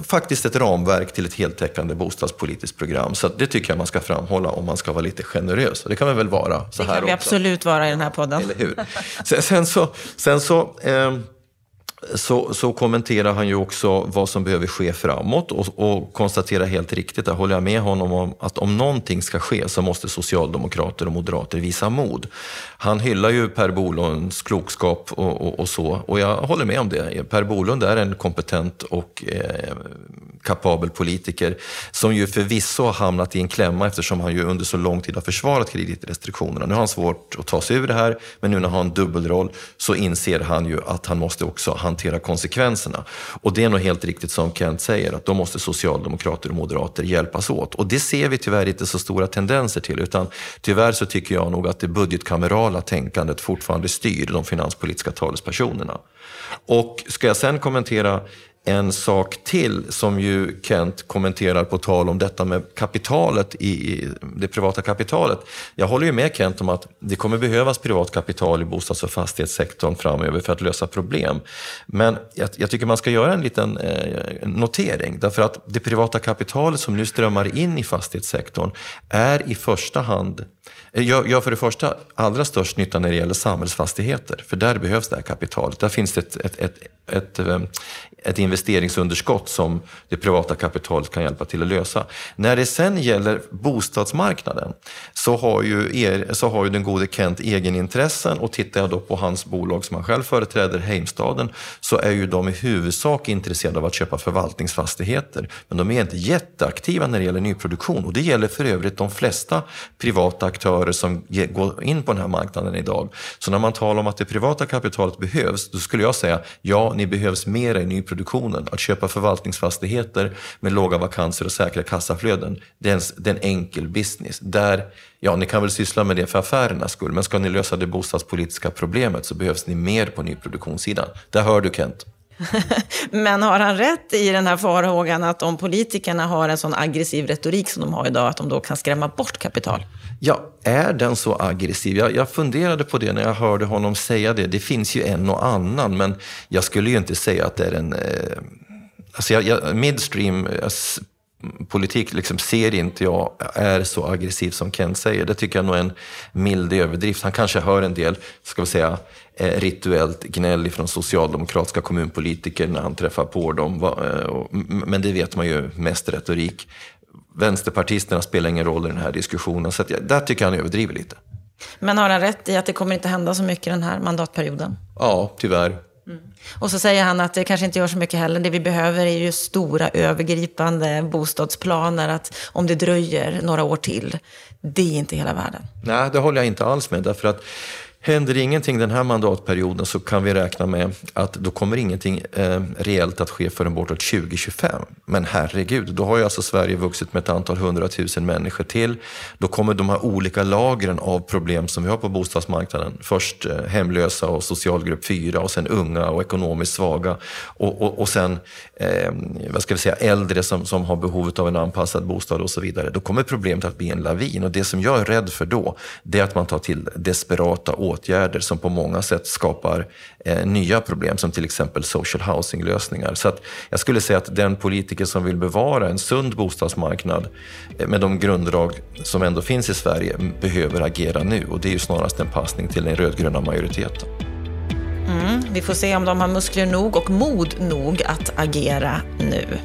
[0.02, 3.14] faktiskt ett ramverk till ett heltäckande bostadspolitiskt program.
[3.14, 5.82] Så det tycker jag man ska framhålla om man ska vara lite generös.
[5.82, 7.26] Och det kan man väl vara så det här kan vi också.
[7.26, 8.42] absolut vara i den här podden.
[8.42, 8.76] Eller hur?
[9.24, 11.18] Sen, sen så, sen så eh,
[12.14, 16.92] så, så kommenterar han ju också vad som behöver ske framåt och, och konstaterar helt
[16.92, 21.06] riktigt, där håller jag med honom om, att om någonting ska ske så måste socialdemokrater
[21.06, 22.26] och moderater visa mod.
[22.78, 26.88] Han hyllar ju Per Bolunds klokskap och, och, och så och jag håller med om
[26.88, 27.30] det.
[27.30, 29.74] Per Bolund är en kompetent och eh,
[30.44, 31.56] kapabel politiker
[31.90, 35.14] som ju förvisso har hamnat i en klämma eftersom han ju under så lång tid
[35.14, 36.66] har försvarat kreditrestriktionerna.
[36.66, 38.80] Nu har han svårt att ta sig ur det här, men nu när han har
[38.80, 43.04] en dubbelroll så inser han ju att han måste också hantera konsekvenserna.
[43.42, 47.02] Och det är nog helt riktigt som Kent säger, att då måste socialdemokrater och moderater
[47.02, 47.74] hjälpas åt.
[47.74, 50.26] Och det ser vi tyvärr inte så stora tendenser till, utan
[50.60, 55.98] tyvärr så tycker jag nog att det budgetkamerala tänkandet fortfarande styr de finanspolitiska talespersonerna.
[56.66, 58.20] Och ska jag sen kommentera
[58.64, 64.48] en sak till som ju Kent kommenterar på tal om detta med kapitalet i det
[64.48, 65.38] privata kapitalet.
[65.74, 69.10] Jag håller ju med Kent om att det kommer behövas privat kapital i bostads och
[69.10, 71.40] fastighetssektorn framöver för att lösa problem.
[71.86, 76.18] Men jag, jag tycker man ska göra en liten eh, notering därför att det privata
[76.18, 78.70] kapitalet som nu strömmar in i fastighetssektorn
[79.08, 80.44] är i första hand
[80.92, 84.78] eh, gör, gör för det första allra störst nytta när det gäller samhällsfastigheter, för där
[84.78, 85.78] behövs det här kapitalet.
[85.78, 87.58] Där finns det ett, ett, ett, ett, eh,
[88.24, 92.06] ett investeringsunderskott som det privata kapitalet kan hjälpa till att lösa.
[92.36, 94.72] När det sen gäller bostadsmarknaden
[95.14, 99.00] så har ju, er, så har ju den gode Kent egenintressen och tittar jag då
[99.00, 101.48] på hans bolag som han själv företräder, Heimstaden,
[101.80, 105.48] så är ju de i huvudsak intresserade av att köpa förvaltningsfastigheter.
[105.68, 109.10] Men de är inte jätteaktiva när det gäller nyproduktion och det gäller för övrigt de
[109.10, 109.62] flesta
[109.98, 113.08] privata aktörer som går in på den här marknaden idag.
[113.38, 116.92] Så när man talar om att det privata kapitalet behövs, då skulle jag säga ja,
[116.96, 118.68] ni behövs mer i nyproduktion nyproduktionen.
[118.72, 123.40] Att köpa förvaltningsfastigheter med låga vakanser och säkra kassaflöden, det är en, det är en
[123.42, 124.38] enkel business.
[124.40, 124.84] Där,
[125.20, 127.86] ja, ni kan väl syssla med det för affärernas skull, men ska ni lösa det
[127.86, 131.08] bostadspolitiska problemet så behövs ni mer på nyproduktionssidan.
[131.30, 132.06] Där hör du Kent.
[133.10, 137.26] Men har han rätt i den här farhågan att om politikerna har en sån aggressiv
[137.26, 139.84] retorik som de har idag, att de då kan skrämma bort kapital?
[140.20, 141.96] Ja, är den så aggressiv?
[141.96, 144.46] Jag, jag funderade på det när jag hörde honom säga det.
[144.46, 146.14] Det finns ju en och annan, men
[146.48, 147.92] jag skulle ju inte säga att det är en...
[147.92, 148.38] Eh,
[149.12, 150.72] alltså jag, jag, midstream eh, jag,
[151.68, 155.24] politik liksom ser inte jag är så aggressiv som Kent säger.
[155.24, 155.92] Det tycker jag nog är en
[156.32, 157.22] mild överdrift.
[157.22, 158.98] Han kanske hör en del, ska vi säga,
[159.36, 163.84] eh, rituellt gnäll från socialdemokratiska kommunpolitiker när han träffar på dem.
[163.84, 166.68] Eh, men det vet man ju, mest retorik.
[167.36, 170.94] Vänsterpartisterna spelar ingen roll i den här diskussionen, så jag, där tycker jag han överdriver
[170.94, 171.16] lite.
[171.78, 174.76] Men har han rätt i att det kommer inte hända så mycket den här mandatperioden?
[174.98, 175.76] Ja, tyvärr.
[176.06, 176.20] Mm.
[176.60, 178.40] Och så säger han att det kanske inte gör så mycket heller.
[178.40, 182.08] Det vi behöver är ju stora övergripande bostadsplaner.
[182.08, 184.18] Att om det dröjer några år till,
[184.60, 185.62] det är inte hela världen.
[185.84, 187.02] Nej, det håller jag inte alls med.
[187.02, 187.42] Därför att
[188.06, 192.62] Händer ingenting den här mandatperioden så kan vi räkna med att då kommer ingenting eh,
[192.78, 194.82] reellt att ske förrän bortåt 2025.
[195.06, 198.96] Men herregud, då har ju alltså Sverige vuxit med ett antal hundratusen människor till.
[199.38, 202.98] Då kommer de här olika lagren av problem som vi har på bostadsmarknaden.
[203.00, 207.16] Först eh, hemlösa och socialgrupp 4 och sen unga och ekonomiskt svaga.
[207.44, 208.38] Och, och, och sen
[208.76, 209.12] eh,
[209.50, 212.60] vad ska vi säga, äldre som, som har behovet av en anpassad bostad och så
[212.60, 212.90] vidare.
[212.90, 214.44] Då kommer problemet att bli en lavin.
[214.44, 217.72] Och det som jag är rädd för då, det är att man tar till desperata
[217.72, 219.86] åtgärder åtgärder som på många sätt skapar
[220.24, 223.14] eh, nya problem, som till exempel social housing-lösningar.
[223.14, 223.40] Så att
[223.70, 227.28] jag skulle säga att den politiker som vill bevara en sund bostadsmarknad
[227.78, 228.72] eh, med de grunddrag
[229.02, 231.46] som ändå finns i Sverige behöver agera nu.
[231.50, 234.08] Och det är ju snarast en passning till den rödgröna majoriteten.
[235.06, 239.58] Mm, vi får se om de har muskler nog och mod nog att agera nu.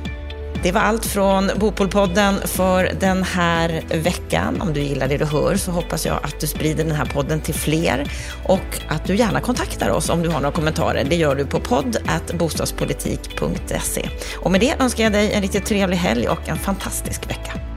[0.63, 4.61] Det var allt från Bopolpodden för den här veckan.
[4.61, 7.41] Om du gillar det du hör så hoppas jag att du sprider den här podden
[7.41, 8.11] till fler
[8.43, 11.03] och att du gärna kontaktar oss om du har några kommentarer.
[11.09, 11.97] Det gör du på podd
[12.33, 14.09] bostadspolitik.se.
[14.35, 17.68] Och med det önskar jag dig en riktigt trevlig helg och en fantastisk vecka.